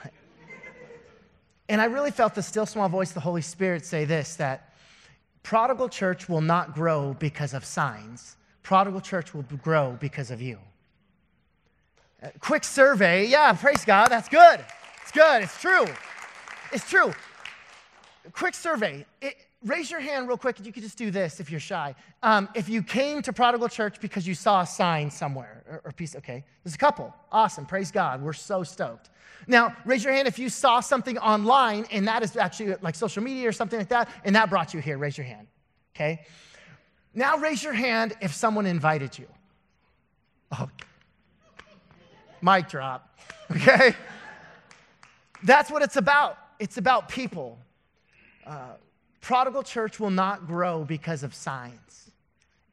And 1.68 1.80
I 1.80 1.86
really 1.86 2.10
felt 2.10 2.34
the 2.34 2.42
still 2.42 2.66
small 2.66 2.88
voice 2.88 3.10
of 3.10 3.14
the 3.14 3.20
Holy 3.20 3.42
Spirit 3.42 3.84
say 3.84 4.04
this 4.04 4.36
that 4.36 4.72
prodigal 5.42 5.88
church 5.88 6.28
will 6.28 6.40
not 6.40 6.74
grow 6.74 7.14
because 7.18 7.54
of 7.54 7.64
signs, 7.64 8.36
prodigal 8.62 9.00
church 9.00 9.34
will 9.34 9.42
grow 9.42 9.96
because 10.00 10.30
of 10.30 10.40
you. 10.40 10.58
Uh, 12.22 12.28
quick 12.40 12.64
survey. 12.64 13.26
Yeah, 13.26 13.52
praise 13.52 13.84
God. 13.84 14.08
That's 14.08 14.28
good. 14.28 14.64
It's 15.02 15.12
good. 15.12 15.42
It's 15.42 15.60
true. 15.60 15.86
It's 16.72 16.88
true. 16.88 17.12
Quick 18.32 18.54
survey. 18.54 19.04
It, 19.20 19.36
raise 19.66 19.90
your 19.90 20.00
hand 20.00 20.28
real 20.28 20.36
quick. 20.36 20.64
You 20.64 20.72
could 20.72 20.82
just 20.82 20.96
do 20.96 21.10
this 21.10 21.40
if 21.40 21.50
you're 21.50 21.60
shy. 21.60 21.94
Um, 22.22 22.48
if 22.54 22.68
you 22.68 22.82
came 22.82 23.20
to 23.22 23.32
Prodigal 23.32 23.68
Church 23.68 24.00
because 24.00 24.26
you 24.26 24.34
saw 24.34 24.62
a 24.62 24.66
sign 24.66 25.10
somewhere 25.10 25.64
or, 25.68 25.82
or 25.84 25.92
piece, 25.92 26.14
okay, 26.16 26.44
there's 26.62 26.74
a 26.74 26.78
couple. 26.78 27.12
Awesome. 27.32 27.66
Praise 27.66 27.90
God. 27.90 28.22
We're 28.22 28.32
so 28.32 28.62
stoked. 28.62 29.10
Now, 29.46 29.76
raise 29.84 30.02
your 30.02 30.12
hand 30.12 30.26
if 30.28 30.38
you 30.38 30.48
saw 30.48 30.80
something 30.80 31.18
online 31.18 31.86
and 31.90 32.06
that 32.08 32.22
is 32.22 32.36
actually 32.36 32.74
like 32.80 32.94
social 32.94 33.22
media 33.22 33.48
or 33.48 33.52
something 33.52 33.78
like 33.78 33.88
that, 33.88 34.08
and 34.24 34.34
that 34.36 34.48
brought 34.48 34.72
you 34.72 34.80
here. 34.80 34.98
Raise 34.98 35.18
your 35.18 35.26
hand. 35.26 35.46
Okay. 35.94 36.24
Now, 37.14 37.38
raise 37.38 37.62
your 37.62 37.72
hand 37.72 38.14
if 38.20 38.34
someone 38.34 38.66
invited 38.66 39.18
you. 39.18 39.26
Oh, 40.52 40.68
mic 42.42 42.68
drop. 42.68 43.18
Okay. 43.50 43.94
That's 45.42 45.70
what 45.70 45.82
it's 45.82 45.96
about 45.96 46.38
it's 46.58 46.78
about 46.78 47.08
people. 47.08 47.58
Uh, 48.46 48.74
prodigal 49.26 49.64
church 49.64 49.98
will 49.98 50.10
not 50.10 50.46
grow 50.46 50.84
because 50.84 51.24
of 51.24 51.34
signs, 51.34 52.12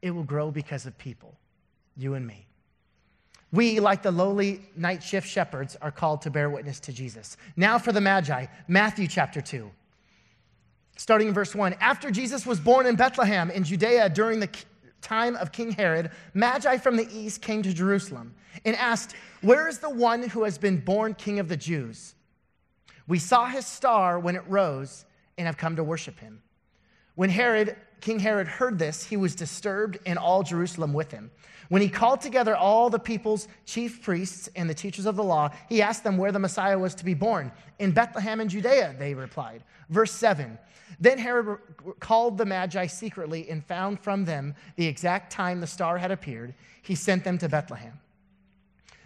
it 0.03 0.11
will 0.11 0.23
grow 0.23 0.51
because 0.51 0.85
of 0.85 0.95
people, 0.99 1.33
you 1.97 2.13
and 2.13 2.27
me. 2.27 2.45
We, 3.51 3.79
like 3.79 4.03
the 4.03 4.11
lowly 4.11 4.61
night 4.75 5.01
shift 5.01 5.27
shepherds, 5.27 5.75
are 5.81 5.89
called 5.89 6.21
to 6.21 6.29
bear 6.29 6.51
witness 6.51 6.79
to 6.81 6.93
Jesus. 6.93 7.37
Now 7.55 7.79
for 7.79 7.91
the 7.91 8.01
Magi, 8.01 8.45
Matthew 8.67 9.07
chapter 9.07 9.41
2. 9.41 9.67
Starting 10.95 11.29
in 11.29 11.33
verse 11.33 11.55
1. 11.55 11.73
After 11.81 12.11
Jesus 12.11 12.45
was 12.45 12.59
born 12.59 12.85
in 12.85 12.95
Bethlehem 12.95 13.49
in 13.49 13.63
Judea 13.63 14.09
during 14.09 14.39
the 14.39 14.49
time 15.01 15.35
of 15.37 15.51
King 15.51 15.71
Herod, 15.71 16.11
Magi 16.35 16.77
from 16.77 16.97
the 16.97 17.07
east 17.11 17.41
came 17.41 17.63
to 17.63 17.73
Jerusalem 17.73 18.35
and 18.63 18.75
asked, 18.75 19.15
Where 19.41 19.67
is 19.67 19.79
the 19.79 19.89
one 19.89 20.29
who 20.29 20.43
has 20.43 20.59
been 20.59 20.77
born 20.77 21.15
king 21.15 21.39
of 21.39 21.49
the 21.49 21.57
Jews? 21.57 22.13
We 23.07 23.17
saw 23.17 23.47
his 23.47 23.65
star 23.65 24.19
when 24.19 24.35
it 24.35 24.43
rose 24.47 25.05
and 25.35 25.47
have 25.47 25.57
come 25.57 25.77
to 25.77 25.83
worship 25.83 26.19
him. 26.19 26.42
When 27.15 27.29
Herod, 27.29 27.75
King 28.01 28.19
Herod 28.19 28.47
heard 28.47 28.79
this, 28.79 29.03
he 29.03 29.17
was 29.17 29.35
disturbed 29.35 29.99
and 30.05 30.17
all 30.17 30.43
Jerusalem 30.43 30.93
with 30.93 31.11
him. 31.11 31.31
When 31.69 31.81
he 31.81 31.89
called 31.89 32.21
together 32.21 32.55
all 32.55 32.89
the 32.89 32.99
people's 32.99 33.47
chief 33.65 34.01
priests 34.01 34.49
and 34.55 34.69
the 34.69 34.73
teachers 34.73 35.05
of 35.05 35.15
the 35.15 35.23
law, 35.23 35.49
he 35.69 35.81
asked 35.81 36.03
them 36.03 36.17
where 36.17 36.31
the 36.31 36.39
Messiah 36.39 36.77
was 36.77 36.93
to 36.95 37.05
be 37.05 37.13
born. 37.13 37.51
In 37.79 37.91
Bethlehem 37.91 38.41
in 38.41 38.49
Judea, 38.49 38.95
they 38.99 39.13
replied. 39.13 39.63
Verse 39.89 40.11
7 40.11 40.57
Then 40.99 41.17
Herod 41.17 41.57
called 41.99 42.37
the 42.37 42.45
Magi 42.45 42.87
secretly 42.87 43.49
and 43.49 43.65
found 43.65 43.99
from 43.99 44.25
them 44.25 44.55
the 44.75 44.87
exact 44.87 45.31
time 45.31 45.61
the 45.61 45.67
star 45.67 45.97
had 45.97 46.11
appeared. 46.11 46.53
He 46.81 46.95
sent 46.95 47.23
them 47.23 47.37
to 47.37 47.49
Bethlehem. 47.49 47.99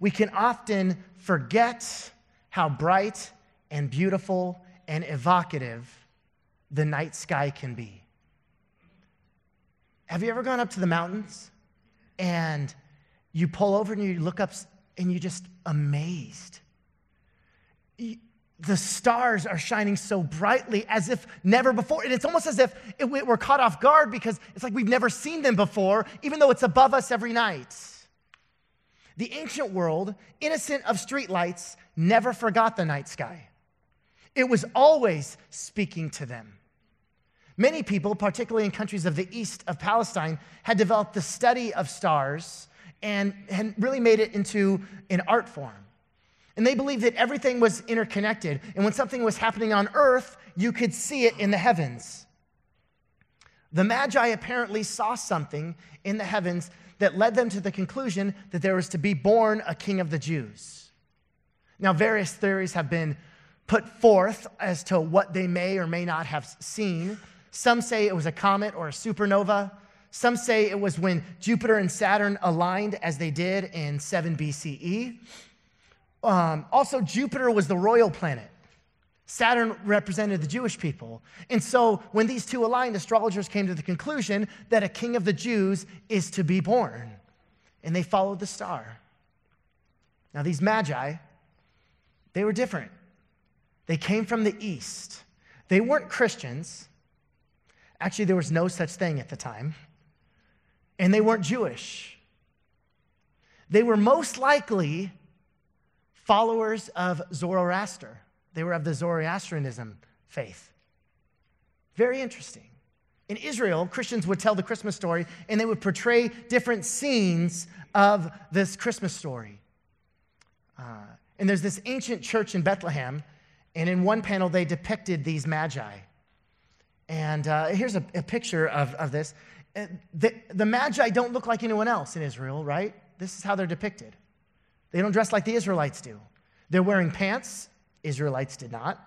we 0.00 0.10
can 0.10 0.28
often 0.30 0.96
forget 1.16 2.10
how 2.50 2.68
bright 2.68 3.30
and 3.70 3.90
beautiful 3.90 4.60
and 4.88 5.04
evocative 5.04 5.88
the 6.70 6.84
night 6.84 7.14
sky 7.14 7.50
can 7.50 7.74
be. 7.74 8.02
Have 10.06 10.22
you 10.22 10.30
ever 10.30 10.42
gone 10.42 10.60
up 10.60 10.70
to 10.70 10.80
the 10.80 10.86
mountains 10.86 11.50
and 12.18 12.74
you 13.32 13.48
pull 13.48 13.74
over 13.74 13.92
and 13.92 14.02
you 14.02 14.20
look 14.20 14.40
up 14.40 14.52
and 14.96 15.10
you're 15.10 15.20
just 15.20 15.44
amazed? 15.64 16.60
the 18.60 18.76
stars 18.76 19.44
are 19.46 19.58
shining 19.58 19.96
so 19.96 20.22
brightly 20.22 20.86
as 20.88 21.08
if 21.08 21.26
never 21.44 21.72
before. 21.72 22.02
And 22.02 22.12
it's 22.12 22.24
almost 22.24 22.46
as 22.46 22.58
if 22.58 22.74
we're 23.00 23.36
caught 23.36 23.60
off 23.60 23.80
guard 23.80 24.10
because 24.10 24.40
it's 24.54 24.64
like 24.64 24.72
we've 24.72 24.88
never 24.88 25.10
seen 25.10 25.42
them 25.42 25.56
before, 25.56 26.06
even 26.22 26.38
though 26.38 26.50
it's 26.50 26.62
above 26.62 26.94
us 26.94 27.10
every 27.10 27.32
night. 27.32 27.74
The 29.16 29.32
ancient 29.32 29.72
world, 29.72 30.14
innocent 30.40 30.84
of 30.84 30.96
streetlights, 30.96 31.76
never 31.96 32.32
forgot 32.32 32.76
the 32.76 32.84
night 32.84 33.08
sky. 33.08 33.48
It 34.34 34.48
was 34.48 34.64
always 34.74 35.38
speaking 35.50 36.10
to 36.10 36.26
them. 36.26 36.58
Many 37.56 37.82
people, 37.82 38.14
particularly 38.14 38.66
in 38.66 38.70
countries 38.70 39.06
of 39.06 39.16
the 39.16 39.26
east 39.30 39.64
of 39.66 39.78
Palestine, 39.78 40.38
had 40.62 40.76
developed 40.76 41.14
the 41.14 41.22
study 41.22 41.72
of 41.72 41.88
stars 41.88 42.68
and 43.02 43.32
had 43.48 43.74
really 43.78 44.00
made 44.00 44.20
it 44.20 44.34
into 44.34 44.80
an 45.08 45.22
art 45.26 45.48
form. 45.48 45.86
And 46.56 46.66
they 46.66 46.74
believed 46.74 47.02
that 47.02 47.14
everything 47.14 47.60
was 47.60 47.82
interconnected. 47.82 48.60
And 48.74 48.84
when 48.84 48.92
something 48.92 49.24
was 49.24 49.38
happening 49.38 49.72
on 49.72 49.88
earth, 49.94 50.36
you 50.56 50.72
could 50.72 50.92
see 50.92 51.24
it 51.24 51.38
in 51.38 51.50
the 51.50 51.58
heavens. 51.58 52.26
The 53.72 53.84
Magi 53.84 54.28
apparently 54.28 54.82
saw 54.82 55.14
something 55.14 55.76
in 56.04 56.16
the 56.18 56.24
heavens 56.24 56.70
that 56.98 57.18
led 57.18 57.34
them 57.34 57.48
to 57.50 57.60
the 57.60 57.72
conclusion 57.72 58.34
that 58.50 58.62
there 58.62 58.74
was 58.74 58.88
to 58.90 58.98
be 58.98 59.14
born 59.14 59.62
a 59.66 59.74
king 59.74 60.00
of 60.00 60.10
the 60.10 60.18
Jews. 60.18 60.90
Now, 61.78 61.92
various 61.92 62.32
theories 62.32 62.72
have 62.72 62.88
been 62.88 63.16
put 63.66 63.86
forth 64.00 64.46
as 64.60 64.84
to 64.84 65.00
what 65.00 65.34
they 65.34 65.46
may 65.46 65.78
or 65.78 65.86
may 65.86 66.04
not 66.04 66.26
have 66.26 66.46
seen. 66.60 67.18
Some 67.50 67.80
say 67.80 68.06
it 68.06 68.14
was 68.14 68.26
a 68.26 68.32
comet 68.32 68.74
or 68.74 68.88
a 68.88 68.92
supernova. 68.92 69.72
Some 70.10 70.36
say 70.36 70.70
it 70.70 70.78
was 70.78 70.98
when 70.98 71.22
Jupiter 71.40 71.76
and 71.76 71.90
Saturn 71.90 72.38
aligned 72.42 72.94
as 72.96 73.18
they 73.18 73.30
did 73.30 73.64
in 73.74 73.98
7 73.98 74.36
BCE. 74.36 75.18
Um, 76.22 76.64
also, 76.72 77.00
Jupiter 77.00 77.50
was 77.50 77.68
the 77.68 77.76
royal 77.76 78.10
planet. 78.10 78.50
Saturn 79.26 79.76
represented 79.84 80.40
the 80.40 80.46
Jewish 80.46 80.78
people. 80.78 81.20
And 81.50 81.62
so 81.62 82.02
when 82.12 82.28
these 82.28 82.46
two 82.46 82.64
aligned, 82.64 82.94
astrologers 82.94 83.48
came 83.48 83.66
to 83.66 83.74
the 83.74 83.82
conclusion 83.82 84.48
that 84.70 84.84
a 84.84 84.88
king 84.88 85.16
of 85.16 85.24
the 85.24 85.32
Jews 85.32 85.84
is 86.08 86.30
to 86.32 86.44
be 86.44 86.60
born. 86.60 87.10
And 87.82 87.94
they 87.94 88.04
followed 88.04 88.38
the 88.38 88.46
star. 88.46 89.00
Now, 90.32 90.42
these 90.42 90.60
magi, 90.60 91.14
they 92.34 92.44
were 92.44 92.52
different. 92.52 92.92
They 93.86 93.96
came 93.96 94.26
from 94.26 94.44
the 94.44 94.54
east. 94.60 95.22
They 95.68 95.80
weren't 95.80 96.08
Christians. 96.08 96.88
Actually, 98.00 98.26
there 98.26 98.36
was 98.36 98.52
no 98.52 98.68
such 98.68 98.90
thing 98.90 99.18
at 99.18 99.28
the 99.28 99.36
time. 99.36 99.74
And 100.98 101.12
they 101.12 101.20
weren't 101.20 101.42
Jewish. 101.42 102.18
They 103.70 103.82
were 103.82 103.96
most 103.96 104.38
likely 104.38 105.10
followers 106.12 106.88
of 106.90 107.22
Zoroaster. 107.32 108.20
They 108.56 108.64
were 108.64 108.72
of 108.72 108.84
the 108.84 108.94
Zoroastrianism 108.94 109.98
faith. 110.28 110.70
Very 111.94 112.22
interesting. 112.22 112.64
In 113.28 113.36
Israel, 113.36 113.86
Christians 113.86 114.26
would 114.26 114.40
tell 114.40 114.54
the 114.54 114.62
Christmas 114.62 114.96
story 114.96 115.26
and 115.50 115.60
they 115.60 115.66
would 115.66 115.82
portray 115.82 116.28
different 116.48 116.86
scenes 116.86 117.66
of 117.94 118.30
this 118.50 118.74
Christmas 118.74 119.12
story. 119.12 119.60
Uh, 120.78 121.04
and 121.38 121.46
there's 121.46 121.60
this 121.60 121.82
ancient 121.84 122.22
church 122.22 122.54
in 122.54 122.62
Bethlehem, 122.62 123.22
and 123.74 123.90
in 123.90 124.04
one 124.04 124.22
panel, 124.22 124.48
they 124.48 124.64
depicted 124.64 125.22
these 125.22 125.46
magi. 125.46 125.98
And 127.10 127.46
uh, 127.46 127.66
here's 127.66 127.94
a, 127.94 128.04
a, 128.14 128.22
picture 128.22 128.68
of, 128.68 128.94
of 128.94 129.12
this. 129.12 129.34
Uh, 129.74 129.86
the, 130.14 130.32
the 130.54 130.64
magi 130.64 131.10
don't 131.10 131.34
look 131.34 131.46
like 131.46 131.62
anyone 131.62 131.88
else 131.88 132.16
in 132.16 132.22
Israel, 132.22 132.64
right? 132.64 132.94
This 133.18 133.36
is 133.36 133.44
how 133.44 133.54
they're 133.54 133.66
depicted. 133.66 134.16
They 134.92 135.02
don't 135.02 135.12
dress 135.12 135.30
like 135.30 135.44
the 135.44 135.54
Israelites 135.54 136.00
do. 136.00 136.18
They're 136.70 136.82
wearing 136.82 137.10
pants 137.10 137.68
Israelites 138.06 138.56
did 138.56 138.72
not. 138.72 139.00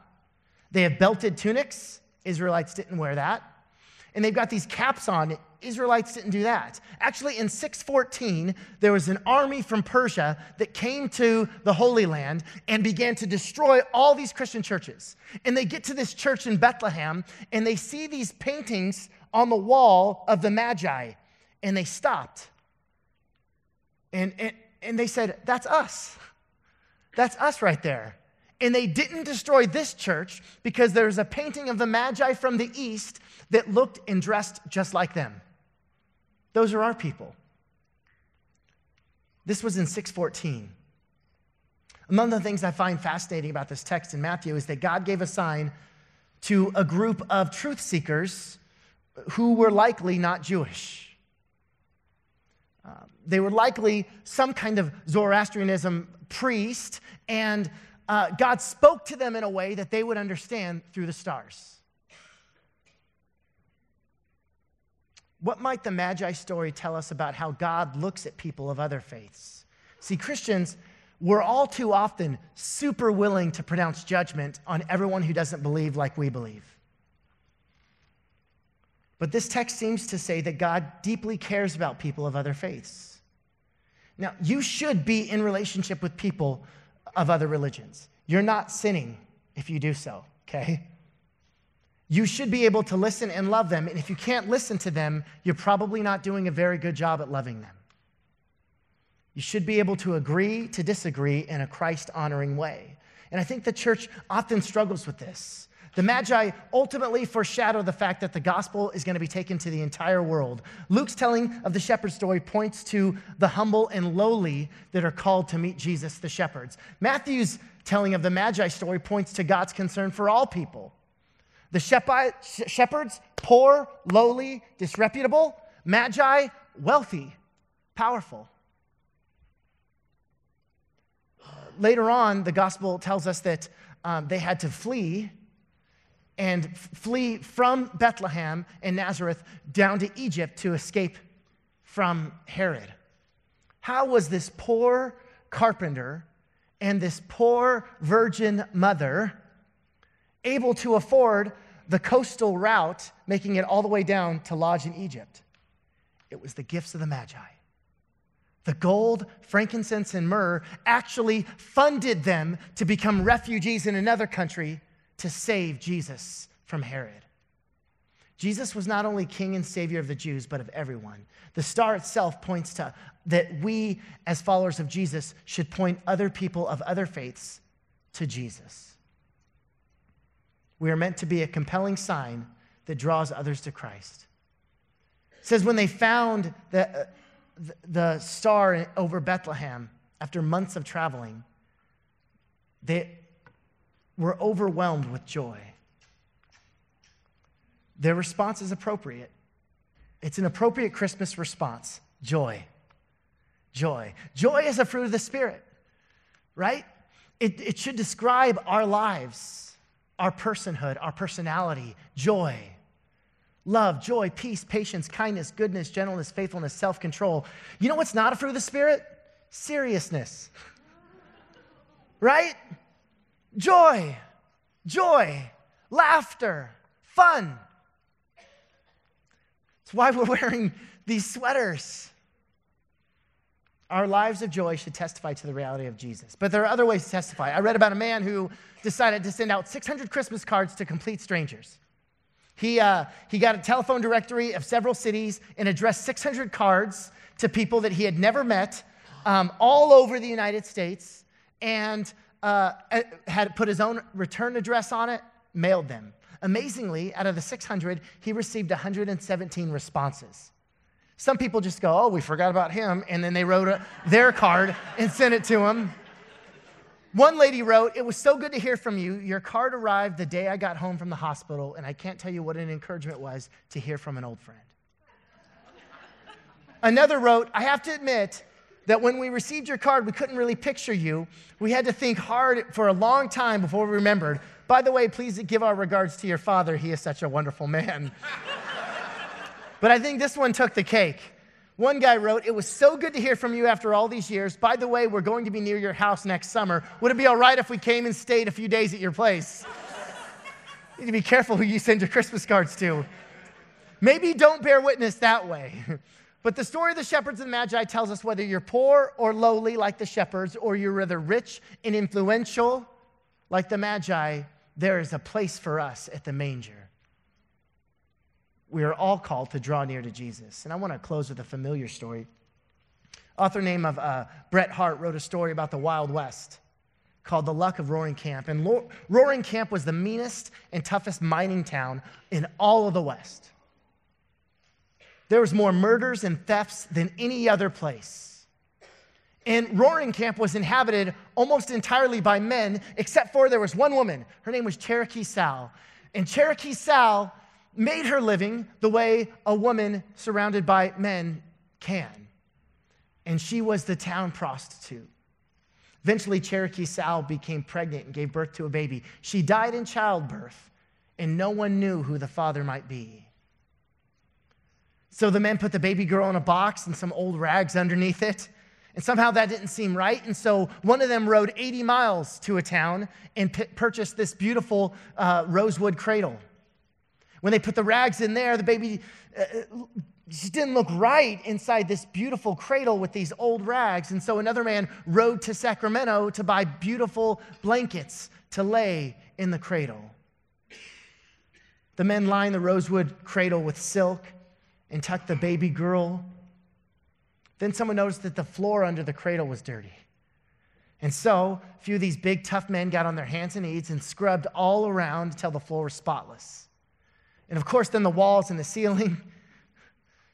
They 0.71 0.83
have 0.83 0.99
belted 0.99 1.37
tunics. 1.37 2.01
Israelites 2.25 2.73
didn't 2.73 2.97
wear 2.97 3.15
that. 3.15 3.43
And 4.13 4.25
they've 4.25 4.33
got 4.33 4.49
these 4.49 4.65
caps 4.65 5.07
on. 5.07 5.37
Israelites 5.61 6.13
didn't 6.13 6.31
do 6.31 6.43
that. 6.43 6.79
Actually, 6.99 7.37
in 7.37 7.47
614, 7.47 8.55
there 8.79 8.91
was 8.91 9.07
an 9.07 9.19
army 9.25 9.61
from 9.61 9.83
Persia 9.83 10.37
that 10.57 10.73
came 10.73 11.09
to 11.09 11.47
the 11.63 11.73
Holy 11.73 12.05
Land 12.05 12.43
and 12.67 12.83
began 12.83 13.15
to 13.15 13.27
destroy 13.27 13.79
all 13.93 14.15
these 14.15 14.33
Christian 14.33 14.61
churches. 14.61 15.15
And 15.45 15.55
they 15.55 15.65
get 15.65 15.83
to 15.85 15.93
this 15.93 16.13
church 16.13 16.47
in 16.47 16.57
Bethlehem 16.57 17.23
and 17.51 17.65
they 17.65 17.75
see 17.75 18.07
these 18.07 18.31
paintings 18.33 19.09
on 19.33 19.49
the 19.49 19.55
wall 19.55 20.25
of 20.27 20.41
the 20.41 20.49
Magi. 20.49 21.11
And 21.61 21.75
they 21.75 21.83
stopped. 21.83 22.47
And, 24.11 24.33
and, 24.39 24.53
and 24.81 24.97
they 24.97 25.07
said, 25.07 25.39
That's 25.45 25.67
us. 25.67 26.17
That's 27.15 27.35
us 27.37 27.61
right 27.61 27.81
there. 27.83 28.18
And 28.61 28.75
they 28.75 28.87
didn't 28.87 29.23
destroy 29.23 29.65
this 29.65 29.93
church 29.93 30.41
because 30.63 30.93
there's 30.93 31.17
a 31.17 31.25
painting 31.25 31.69
of 31.69 31.77
the 31.77 31.85
Magi 31.85 32.33
from 32.33 32.57
the 32.57 32.69
east 32.75 33.19
that 33.51 33.73
looked 33.73 33.99
and 34.09 34.21
dressed 34.21 34.61
just 34.67 34.93
like 34.93 35.13
them. 35.13 35.41
Those 36.53 36.73
are 36.73 36.81
our 36.81 36.93
people. 36.93 37.35
This 39.45 39.63
was 39.63 39.77
in 39.77 39.87
614. 39.87 40.69
Among 42.09 42.29
the 42.31 42.39
things 42.39 42.63
I 42.63 42.71
find 42.71 42.99
fascinating 42.99 43.51
about 43.51 43.69
this 43.69 43.83
text 43.83 44.13
in 44.13 44.21
Matthew 44.21 44.55
is 44.55 44.65
that 44.65 44.81
God 44.81 45.05
gave 45.05 45.21
a 45.21 45.27
sign 45.27 45.71
to 46.41 46.71
a 46.75 46.83
group 46.83 47.25
of 47.29 47.51
truth 47.51 47.79
seekers 47.79 48.57
who 49.31 49.53
were 49.53 49.71
likely 49.71 50.17
not 50.17 50.41
Jewish. 50.41 51.17
Uh, 52.85 52.91
they 53.25 53.39
were 53.39 53.51
likely 53.51 54.07
some 54.23 54.53
kind 54.53 54.79
of 54.79 54.91
Zoroastrianism 55.07 56.07
priest, 56.29 57.01
and 57.27 57.69
uh, 58.09 58.31
God 58.31 58.59
spoke 58.59 59.05
to 59.05 59.15
them 59.15 59.35
in 59.35 59.43
a 59.43 59.49
way 59.49 59.75
that 59.75 59.91
they 59.91 60.03
would 60.03 60.17
understand 60.17 60.81
through 60.91 61.05
the 61.05 61.13
stars. 61.13 61.75
What 65.41 65.61
might 65.61 65.83
the 65.83 65.91
Magi 65.91 66.31
story 66.31 66.71
tell 66.71 66.95
us 66.95 67.11
about 67.11 67.35
how 67.35 67.51
God 67.51 67.95
looks 67.95 68.25
at 68.25 68.35
people 68.35 68.69
of 68.71 68.79
other 68.79 68.99
faiths? 68.99 69.63
See, 69.99 70.17
Christians, 70.17 70.75
we're 71.21 71.43
all 71.43 71.67
too 71.67 71.93
often 71.93 72.39
super 72.55 73.11
willing 73.11 73.51
to 73.51 73.63
pronounce 73.63 74.03
judgment 74.03 74.59
on 74.65 74.83
everyone 74.89 75.21
who 75.21 75.31
doesn't 75.31 75.61
believe 75.61 75.95
like 75.95 76.17
we 76.17 76.29
believe. 76.29 76.65
But 79.19 79.31
this 79.31 79.47
text 79.47 79.77
seems 79.77 80.07
to 80.07 80.17
say 80.17 80.41
that 80.41 80.57
God 80.57 80.91
deeply 81.03 81.37
cares 81.37 81.75
about 81.75 81.99
people 81.99 82.25
of 82.25 82.35
other 82.35 82.55
faiths. 82.55 83.19
Now, 84.17 84.33
you 84.41 84.61
should 84.61 85.05
be 85.05 85.29
in 85.29 85.43
relationship 85.43 86.01
with 86.01 86.17
people 86.17 86.63
of 87.15 87.29
other 87.29 87.47
religions. 87.47 88.09
You're 88.27 88.41
not 88.41 88.71
sinning 88.71 89.17
if 89.55 89.69
you 89.69 89.79
do 89.79 89.93
so, 89.93 90.23
okay? 90.47 90.83
You 92.07 92.25
should 92.25 92.49
be 92.49 92.65
able 92.65 92.83
to 92.83 92.97
listen 92.97 93.29
and 93.29 93.51
love 93.51 93.69
them. 93.69 93.87
And 93.87 93.97
if 93.97 94.09
you 94.09 94.15
can't 94.15 94.49
listen 94.49 94.77
to 94.79 94.91
them, 94.91 95.23
you're 95.43 95.55
probably 95.55 96.01
not 96.01 96.23
doing 96.23 96.47
a 96.47 96.51
very 96.51 96.77
good 96.77 96.95
job 96.95 97.21
at 97.21 97.31
loving 97.31 97.61
them. 97.61 97.75
You 99.35 99.41
should 99.41 99.65
be 99.65 99.79
able 99.79 99.95
to 99.97 100.15
agree 100.15 100.67
to 100.69 100.83
disagree 100.83 101.39
in 101.47 101.61
a 101.61 101.67
Christ 101.67 102.09
honoring 102.13 102.57
way. 102.57 102.97
And 103.31 103.39
I 103.39 103.43
think 103.43 103.63
the 103.63 103.71
church 103.71 104.09
often 104.29 104.61
struggles 104.61 105.07
with 105.07 105.17
this. 105.17 105.68
The 105.95 106.03
Magi 106.03 106.51
ultimately 106.71 107.25
foreshadow 107.25 107.81
the 107.81 107.93
fact 107.93 108.21
that 108.21 108.33
the 108.33 108.39
gospel 108.39 108.91
is 108.91 109.03
going 109.03 109.15
to 109.15 109.19
be 109.19 109.27
taken 109.27 109.57
to 109.59 109.69
the 109.69 109.81
entire 109.81 110.21
world. 110.21 110.61
Luke's 110.89 111.15
telling 111.15 111.61
of 111.63 111.73
the 111.73 111.79
shepherd 111.79 112.11
story 112.11 112.39
points 112.39 112.83
to 112.85 113.17
the 113.39 113.47
humble 113.47 113.87
and 113.89 114.15
lowly 114.15 114.69
that 114.91 115.03
are 115.03 115.11
called 115.11 115.47
to 115.49 115.57
meet 115.57 115.77
Jesus, 115.77 116.19
the 116.19 116.29
shepherds. 116.29 116.77
Matthew's 116.99 117.59
telling 117.85 118.13
of 118.13 118.21
the 118.21 118.29
Magi 118.29 118.67
story 118.67 118.99
points 118.99 119.33
to 119.33 119.43
God's 119.43 119.73
concern 119.73 120.11
for 120.11 120.29
all 120.29 120.45
people. 120.45 120.93
The 121.71 121.79
shepherds, 121.79 123.21
poor, 123.35 123.87
lowly, 124.11 124.63
disreputable. 124.77 125.55
Magi, 125.85 126.47
wealthy, 126.79 127.35
powerful. 127.95 128.47
Later 131.79 132.09
on, 132.09 132.43
the 132.43 132.51
gospel 132.51 132.99
tells 132.99 133.25
us 133.25 133.39
that 133.41 133.69
um, 134.03 134.27
they 134.27 134.39
had 134.39 134.59
to 134.61 134.69
flee 134.69 135.31
and 136.39 136.75
flee 136.77 137.37
from 137.37 137.91
Bethlehem 137.95 138.65
and 138.81 138.95
Nazareth 138.95 139.43
down 139.71 139.99
to 139.99 140.09
Egypt 140.15 140.57
to 140.59 140.73
escape 140.73 141.17
from 141.83 142.31
Herod. 142.45 142.93
How 143.81 144.05
was 144.05 144.29
this 144.29 144.49
poor 144.55 145.15
carpenter 145.49 146.25
and 146.79 147.01
this 147.01 147.21
poor 147.27 147.89
virgin 147.99 148.63
mother 148.73 149.33
able 150.45 150.73
to 150.75 150.95
afford 150.95 151.51
the 151.89 151.99
coastal 151.99 152.57
route, 152.57 153.11
making 153.27 153.57
it 153.57 153.65
all 153.65 153.81
the 153.81 153.87
way 153.89 154.03
down 154.03 154.39
to 154.41 154.55
lodge 154.55 154.85
in 154.85 154.95
Egypt? 154.95 155.41
It 156.31 156.41
was 156.41 156.53
the 156.53 156.63
gifts 156.63 156.93
of 156.93 157.01
the 157.01 157.07
Magi. 157.07 157.37
The 158.63 158.75
gold, 158.75 159.25
frankincense, 159.41 160.13
and 160.13 160.29
myrrh 160.29 160.61
actually 160.85 161.45
funded 161.57 162.23
them 162.23 162.57
to 162.75 162.85
become 162.85 163.23
refugees 163.23 163.87
in 163.87 163.95
another 163.95 164.27
country 164.27 164.79
to 165.19 165.29
save 165.29 165.79
Jesus 165.79 166.47
from 166.65 166.81
Herod. 166.81 167.25
Jesus 168.37 168.73
was 168.73 168.87
not 168.87 169.05
only 169.05 169.25
king 169.25 169.55
and 169.55 169.65
savior 169.65 169.99
of 169.99 170.07
the 170.07 170.15
Jews, 170.15 170.45
but 170.45 170.61
of 170.61 170.69
everyone. 170.69 171.25
The 171.55 171.63
star 171.63 171.95
itself 171.95 172.41
points 172.41 172.73
to 172.75 172.93
that 173.25 173.59
we, 173.61 173.99
as 174.25 174.41
followers 174.41 174.79
of 174.79 174.87
Jesus, 174.87 175.35
should 175.43 175.69
point 175.69 175.99
other 176.07 176.29
people 176.29 176.67
of 176.67 176.81
other 176.83 177.05
faiths 177.05 177.59
to 178.13 178.25
Jesus. 178.25 178.95
We 180.79 180.89
are 180.89 180.95
meant 180.95 181.17
to 181.17 181.25
be 181.25 181.43
a 181.43 181.47
compelling 181.47 181.97
sign 181.97 182.47
that 182.85 182.95
draws 182.95 183.31
others 183.31 183.59
to 183.61 183.71
Christ. 183.73 184.25
It 185.39 185.45
says, 185.45 185.65
when 185.65 185.75
they 185.75 185.87
found 185.87 186.53
the, 186.71 186.87
uh, 186.89 187.05
the 187.87 188.19
star 188.19 188.87
over 188.95 189.19
Bethlehem 189.19 189.89
after 190.21 190.41
months 190.41 190.77
of 190.77 190.85
traveling, 190.85 191.43
they, 192.81 193.17
were 194.19 194.39
overwhelmed 194.39 195.05
with 195.05 195.25
joy. 195.25 195.57
Their 197.99 198.13
response 198.13 198.61
is 198.61 198.71
appropriate. 198.71 199.31
It's 200.21 200.37
an 200.37 200.45
appropriate 200.45 200.93
Christmas 200.93 201.39
response 201.39 201.99
joy. 202.21 202.63
Joy. 203.73 204.13
Joy 204.35 204.65
is 204.67 204.77
a 204.77 204.85
fruit 204.85 205.05
of 205.05 205.11
the 205.11 205.19
Spirit, 205.19 205.63
right? 206.55 206.85
it, 207.39 207.61
it 207.61 207.77
should 207.77 207.95
describe 207.95 208.61
our 208.65 208.85
lives, 208.85 209.77
our 210.17 210.31
personhood, 210.31 210.97
our 210.99 211.11
personality, 211.11 211.95
joy, 212.15 212.55
love, 213.65 214.01
joy, 214.01 214.29
peace, 214.35 214.63
patience, 214.65 215.07
kindness, 215.07 215.51
goodness, 215.51 215.89
gentleness, 215.89 216.31
faithfulness, 216.31 216.73
self 216.73 216.99
control. 216.99 217.45
You 217.79 217.89
know 217.89 217.95
what's 217.95 218.13
not 218.13 218.33
a 218.33 218.35
fruit 218.35 218.49
of 218.49 218.55
the 218.55 218.61
Spirit? 218.61 219.03
Seriousness. 219.49 220.49
right? 222.19 222.55
Joy, 223.57 224.17
joy, 224.85 225.51
laughter, 225.89 226.71
fun. 227.01 227.57
It's 229.83 229.93
why 229.93 230.11
we're 230.11 230.23
wearing 230.41 230.71
these 231.05 231.29
sweaters. 231.29 232.11
Our 233.89 234.05
lives 234.05 234.43
of 234.43 234.51
joy 234.51 234.75
should 234.75 234.93
testify 234.93 235.33
to 235.33 235.47
the 235.47 235.53
reality 235.53 235.87
of 235.87 235.97
Jesus. 235.97 236.35
But 236.37 236.51
there 236.51 236.61
are 236.61 236.67
other 236.67 236.85
ways 236.85 237.05
to 237.05 237.09
testify. 237.09 237.51
I 237.51 237.59
read 237.59 237.75
about 237.75 237.91
a 237.91 237.95
man 237.95 238.21
who 238.21 238.51
decided 238.83 239.23
to 239.23 239.31
send 239.31 239.51
out 239.51 239.67
600 239.67 240.11
Christmas 240.11 240.45
cards 240.45 240.75
to 240.75 240.85
complete 240.85 241.19
strangers. 241.19 241.79
He, 242.55 242.79
uh, 242.79 243.05
he 243.31 243.39
got 243.39 243.55
a 243.55 243.57
telephone 243.57 244.01
directory 244.01 244.53
of 244.53 244.63
several 244.63 244.93
cities 244.93 245.41
and 245.57 245.67
addressed 245.67 246.05
600 246.05 246.51
cards 246.51 247.11
to 247.39 247.49
people 247.49 247.81
that 247.81 247.93
he 247.93 248.03
had 248.03 248.19
never 248.19 248.43
met 248.43 248.83
um, 249.25 249.51
all 249.59 249.91
over 249.91 250.19
the 250.19 250.27
United 250.27 250.65
States 250.65 251.23
and 251.61 252.13
uh, 252.43 252.73
had 253.27 253.55
put 253.55 253.67
his 253.67 253.79
own 253.79 254.01
return 254.13 254.55
address 254.55 254.91
on 254.91 255.09
it, 255.09 255.21
mailed 255.53 255.87
them. 255.87 256.13
Amazingly, 256.41 257.13
out 257.15 257.25
of 257.25 257.35
the 257.35 257.41
600, 257.41 258.01
he 258.21 258.31
received 258.31 258.69
117 258.69 259.69
responses. 259.71 260.51
Some 261.17 261.37
people 261.37 261.59
just 261.59 261.81
go, 261.81 261.99
oh, 261.99 262.07
we 262.07 262.21
forgot 262.21 262.49
about 262.49 262.71
him, 262.71 263.03
and 263.09 263.21
then 263.21 263.33
they 263.33 263.43
wrote 263.43 263.67
a, 263.67 263.85
their 264.07 264.31
card 264.31 264.73
and 264.97 265.11
sent 265.11 265.33
it 265.33 265.43
to 265.45 265.65
him. 265.65 265.91
One 267.13 267.37
lady 267.37 267.63
wrote, 267.63 267.93
It 267.95 268.05
was 268.05 268.15
so 268.15 268.37
good 268.37 268.51
to 268.51 268.59
hear 268.59 268.77
from 268.77 268.97
you. 268.97 269.15
Your 269.15 269.39
card 269.39 269.73
arrived 269.73 270.17
the 270.17 270.25
day 270.25 270.47
I 270.47 270.57
got 270.57 270.77
home 270.77 270.97
from 270.97 271.09
the 271.09 271.15
hospital, 271.15 271.75
and 271.75 271.85
I 271.85 271.91
can't 271.91 272.19
tell 272.19 272.31
you 272.31 272.43
what 272.43 272.55
an 272.55 272.69
encouragement 272.69 273.19
was 273.19 273.49
to 273.71 273.79
hear 273.79 273.97
from 273.97 274.17
an 274.17 274.23
old 274.23 274.39
friend. 274.39 274.59
Another 276.81 277.19
wrote, 277.19 277.49
I 277.53 277.63
have 277.63 277.81
to 277.83 277.93
admit 277.93 278.45
that 278.89 279.01
when 279.01 279.19
we 279.19 279.29
received 279.29 279.67
your 279.67 279.77
card, 279.77 280.07
we 280.07 280.11
couldn't 280.11 280.35
really 280.35 280.55
picture 280.55 280.93
you. 280.93 281.27
We 281.59 281.71
had 281.71 281.85
to 281.85 281.93
think 281.93 282.17
hard 282.17 282.73
for 282.73 282.87
a 282.87 282.93
long 282.93 283.29
time 283.29 283.61
before 283.61 283.85
we 283.85 283.93
remembered. 283.93 284.39
By 284.67 284.81
the 284.81 284.91
way, 284.91 285.07
please 285.07 285.37
give 285.37 285.61
our 285.61 285.75
regards 285.75 286.17
to 286.17 286.27
your 286.27 286.39
father. 286.39 286.75
He 286.75 286.91
is 286.91 286.99
such 286.99 287.21
a 287.21 287.29
wonderful 287.29 287.67
man. 287.67 288.11
but 289.81 289.91
I 289.91 289.99
think 289.99 290.19
this 290.19 290.35
one 290.35 290.53
took 290.53 290.73
the 290.73 290.83
cake. 290.83 291.19
One 291.75 291.99
guy 291.99 292.17
wrote, 292.17 292.47
It 292.47 292.55
was 292.55 292.67
so 292.67 292.97
good 292.97 293.13
to 293.13 293.21
hear 293.21 293.35
from 293.35 293.53
you 293.53 293.67
after 293.67 293.93
all 293.93 294.07
these 294.07 294.29
years. 294.29 294.57
By 294.57 294.75
the 294.75 294.87
way, 294.87 295.05
we're 295.05 295.21
going 295.21 295.45
to 295.45 295.51
be 295.51 295.59
near 295.59 295.77
your 295.77 295.93
house 295.93 296.25
next 296.25 296.49
summer. 296.49 296.83
Would 296.99 297.11
it 297.11 297.17
be 297.17 297.27
all 297.27 297.37
right 297.37 297.59
if 297.59 297.69
we 297.69 297.77
came 297.77 298.07
and 298.07 298.15
stayed 298.15 298.47
a 298.47 298.51
few 298.51 298.67
days 298.67 298.91
at 298.93 298.99
your 298.99 299.11
place? 299.11 299.65
you 300.97 301.01
need 301.01 301.05
to 301.05 301.11
be 301.11 301.21
careful 301.21 301.57
who 301.57 301.63
you 301.63 301.77
send 301.77 302.01
your 302.01 302.09
Christmas 302.09 302.43
cards 302.43 302.75
to. 302.77 303.05
Maybe 304.01 304.33
don't 304.33 304.63
bear 304.63 304.81
witness 304.81 305.15
that 305.15 305.47
way. 305.47 305.83
But 306.41 306.55
the 306.55 306.63
story 306.63 306.91
of 306.91 306.97
the 306.97 307.03
shepherds 307.03 307.41
and 307.41 307.47
the 307.47 307.51
magi 307.51 307.83
tells 307.83 308.11
us 308.11 308.23
whether 308.23 308.43
you're 308.43 308.61
poor 308.61 309.13
or 309.17 309.33
lowly 309.33 309.75
like 309.75 309.97
the 309.97 310.05
shepherds, 310.05 310.55
or 310.55 310.75
you're 310.75 310.93
rather 310.93 311.19
rich 311.19 311.61
and 311.83 311.95
influential 311.95 312.85
like 313.49 313.67
the 313.67 313.77
magi, 313.77 314.43
there 314.77 314.99
is 314.99 315.11
a 315.11 315.19
place 315.19 315.59
for 315.59 315.79
us 315.79 316.09
at 316.13 316.23
the 316.23 316.31
manger 316.31 316.79
we 318.69 318.83
are 318.83 318.93
all 318.93 319.17
called 319.17 319.51
to 319.51 319.59
draw 319.59 319.83
near 319.83 320.01
to 320.01 320.11
Jesus. 320.11 320.65
And 320.65 320.73
I 320.73 320.75
want 320.75 320.93
to 320.93 320.99
close 320.99 321.29
with 321.29 321.39
a 321.39 321.43
familiar 321.43 321.87
story. 321.87 322.27
Author 323.37 323.61
name 323.61 323.85
of 323.85 323.97
uh, 323.97 324.25
Bret 324.51 324.69
Harte 324.69 324.99
wrote 324.99 325.15
a 325.15 325.19
story 325.19 325.51
about 325.51 325.71
the 325.71 325.77
Wild 325.77 326.11
West 326.11 326.59
called 327.23 327.45
The 327.45 327.53
Luck 327.53 327.79
of 327.79 327.89
Roaring 327.89 328.15
Camp. 328.15 328.47
And 328.47 328.65
Lo- 328.65 328.89
Roaring 329.07 329.43
Camp 329.43 329.71
was 329.71 329.85
the 329.85 329.93
meanest 329.93 330.51
and 330.71 330.83
toughest 330.83 331.21
mining 331.21 331.63
town 331.63 332.01
in 332.31 332.47
all 332.59 332.87
of 332.87 332.93
the 332.93 333.01
West. 333.01 333.49
There 335.29 335.41
was 335.41 335.53
more 335.53 335.71
murders 335.71 336.23
and 336.23 336.45
thefts 336.45 336.85
than 336.85 337.11
any 337.17 337.47
other 337.47 337.69
place. 337.69 338.45
And 339.45 339.79
Roaring 339.79 340.11
Camp 340.11 340.37
was 340.37 340.55
inhabited 340.55 341.13
almost 341.35 341.71
entirely 341.71 342.19
by 342.19 342.39
men, 342.39 342.81
except 342.97 343.31
for 343.31 343.49
there 343.49 343.59
was 343.59 343.75
one 343.75 343.95
woman. 343.95 344.25
Her 344.41 344.51
name 344.51 344.65
was 344.65 344.75
Cherokee 344.75 345.23
Sal. 345.23 345.71
And 346.13 346.27
Cherokee 346.27 346.73
Sal 346.73 347.33
made 347.75 348.05
her 348.05 348.19
living 348.19 348.67
the 348.81 348.89
way 348.89 349.29
a 349.45 349.55
woman 349.55 350.03
surrounded 350.15 350.65
by 350.65 350.93
men 350.97 351.41
can. 351.79 352.27
And 353.25 353.39
she 353.39 353.61
was 353.61 353.85
the 353.85 353.95
town 353.95 354.31
prostitute. 354.31 355.09
Eventually, 356.03 356.39
Cherokee 356.39 356.85
Sal 356.85 357.21
became 357.21 357.61
pregnant 357.61 358.05
and 358.05 358.13
gave 358.13 358.31
birth 358.31 358.53
to 358.53 358.65
a 358.65 358.69
baby. 358.69 359.03
She 359.21 359.41
died 359.41 359.75
in 359.75 359.85
childbirth, 359.85 360.71
and 361.17 361.37
no 361.37 361.49
one 361.49 361.79
knew 361.79 362.01
who 362.01 362.17
the 362.17 362.27
father 362.27 362.63
might 362.63 362.87
be. 362.87 363.18
So 365.09 365.29
the 365.29 365.39
men 365.39 365.57
put 365.57 365.71
the 365.71 365.79
baby 365.79 366.05
girl 366.05 366.29
in 366.29 366.35
a 366.35 366.41
box 366.41 366.87
and 366.87 366.95
some 366.95 367.11
old 367.13 367.39
rags 367.39 367.75
underneath 367.75 368.21
it. 368.21 368.49
And 368.95 369.03
somehow 369.03 369.31
that 369.31 369.49
didn't 369.49 369.67
seem 369.67 369.95
right. 369.95 370.23
And 370.25 370.35
so 370.35 370.69
one 370.81 371.01
of 371.01 371.09
them 371.09 371.27
rode 371.27 371.53
80 371.55 371.83
miles 371.83 372.39
to 372.39 372.57
a 372.57 372.61
town 372.61 373.07
and 373.35 373.51
p- 373.51 373.65
purchased 373.75 374.17
this 374.17 374.33
beautiful 374.33 374.93
uh, 375.17 375.45
rosewood 375.47 375.97
cradle. 375.97 376.37
When 377.41 377.51
they 377.51 377.59
put 377.59 377.75
the 377.75 377.83
rags 377.83 378.21
in 378.21 378.33
there, 378.33 378.57
the 378.57 378.63
baby 378.63 378.99
uh, 379.37 379.43
uh, 379.43 379.85
just 380.27 380.53
didn't 380.53 380.73
look 380.73 380.87
right 380.91 381.43
inside 381.45 381.87
this 381.87 382.05
beautiful 382.05 382.55
cradle 382.55 382.99
with 382.99 383.11
these 383.11 383.33
old 383.39 383.65
rags. 383.65 384.11
And 384.11 384.21
so 384.21 384.39
another 384.39 384.63
man 384.63 384.87
rode 385.07 385.41
to 385.43 385.53
Sacramento 385.53 386.29
to 386.31 386.43
buy 386.43 386.65
beautiful 386.65 387.41
blankets 387.61 388.29
to 388.51 388.63
lay 388.63 389.15
in 389.37 389.49
the 389.51 389.59
cradle. 389.59 390.11
The 391.95 392.03
men 392.03 392.27
lined 392.27 392.53
the 392.53 392.59
rosewood 392.59 393.13
cradle 393.23 393.61
with 393.61 393.79
silk 393.79 394.23
and 394.91 395.03
tucked 395.03 395.27
the 395.27 395.35
baby 395.35 395.69
girl. 395.69 396.23
Then 397.59 397.73
someone 397.73 397.97
noticed 397.97 398.23
that 398.23 398.35
the 398.35 398.43
floor 398.43 398.83
under 398.83 399.03
the 399.03 399.13
cradle 399.13 399.47
was 399.47 399.61
dirty. 399.61 399.93
And 401.01 401.13
so 401.13 401.61
a 401.79 401.83
few 401.83 401.95
of 401.95 402.01
these 402.01 402.17
big, 402.17 402.43
tough 402.43 402.69
men 402.69 402.89
got 402.89 403.05
on 403.05 403.15
their 403.15 403.25
hands 403.25 403.55
and 403.55 403.65
knees 403.65 403.89
and 403.89 404.03
scrubbed 404.03 404.47
all 404.53 404.87
around 404.87 405.31
until 405.31 405.51
the 405.51 405.59
floor 405.59 405.85
was 405.85 405.93
spotless. 405.93 406.67
And 407.49 407.57
of 407.57 407.65
course, 407.65 407.89
then 407.89 408.03
the 408.03 408.09
walls 408.09 408.49
and 408.49 408.59
the 408.59 408.63
ceiling. 408.63 409.17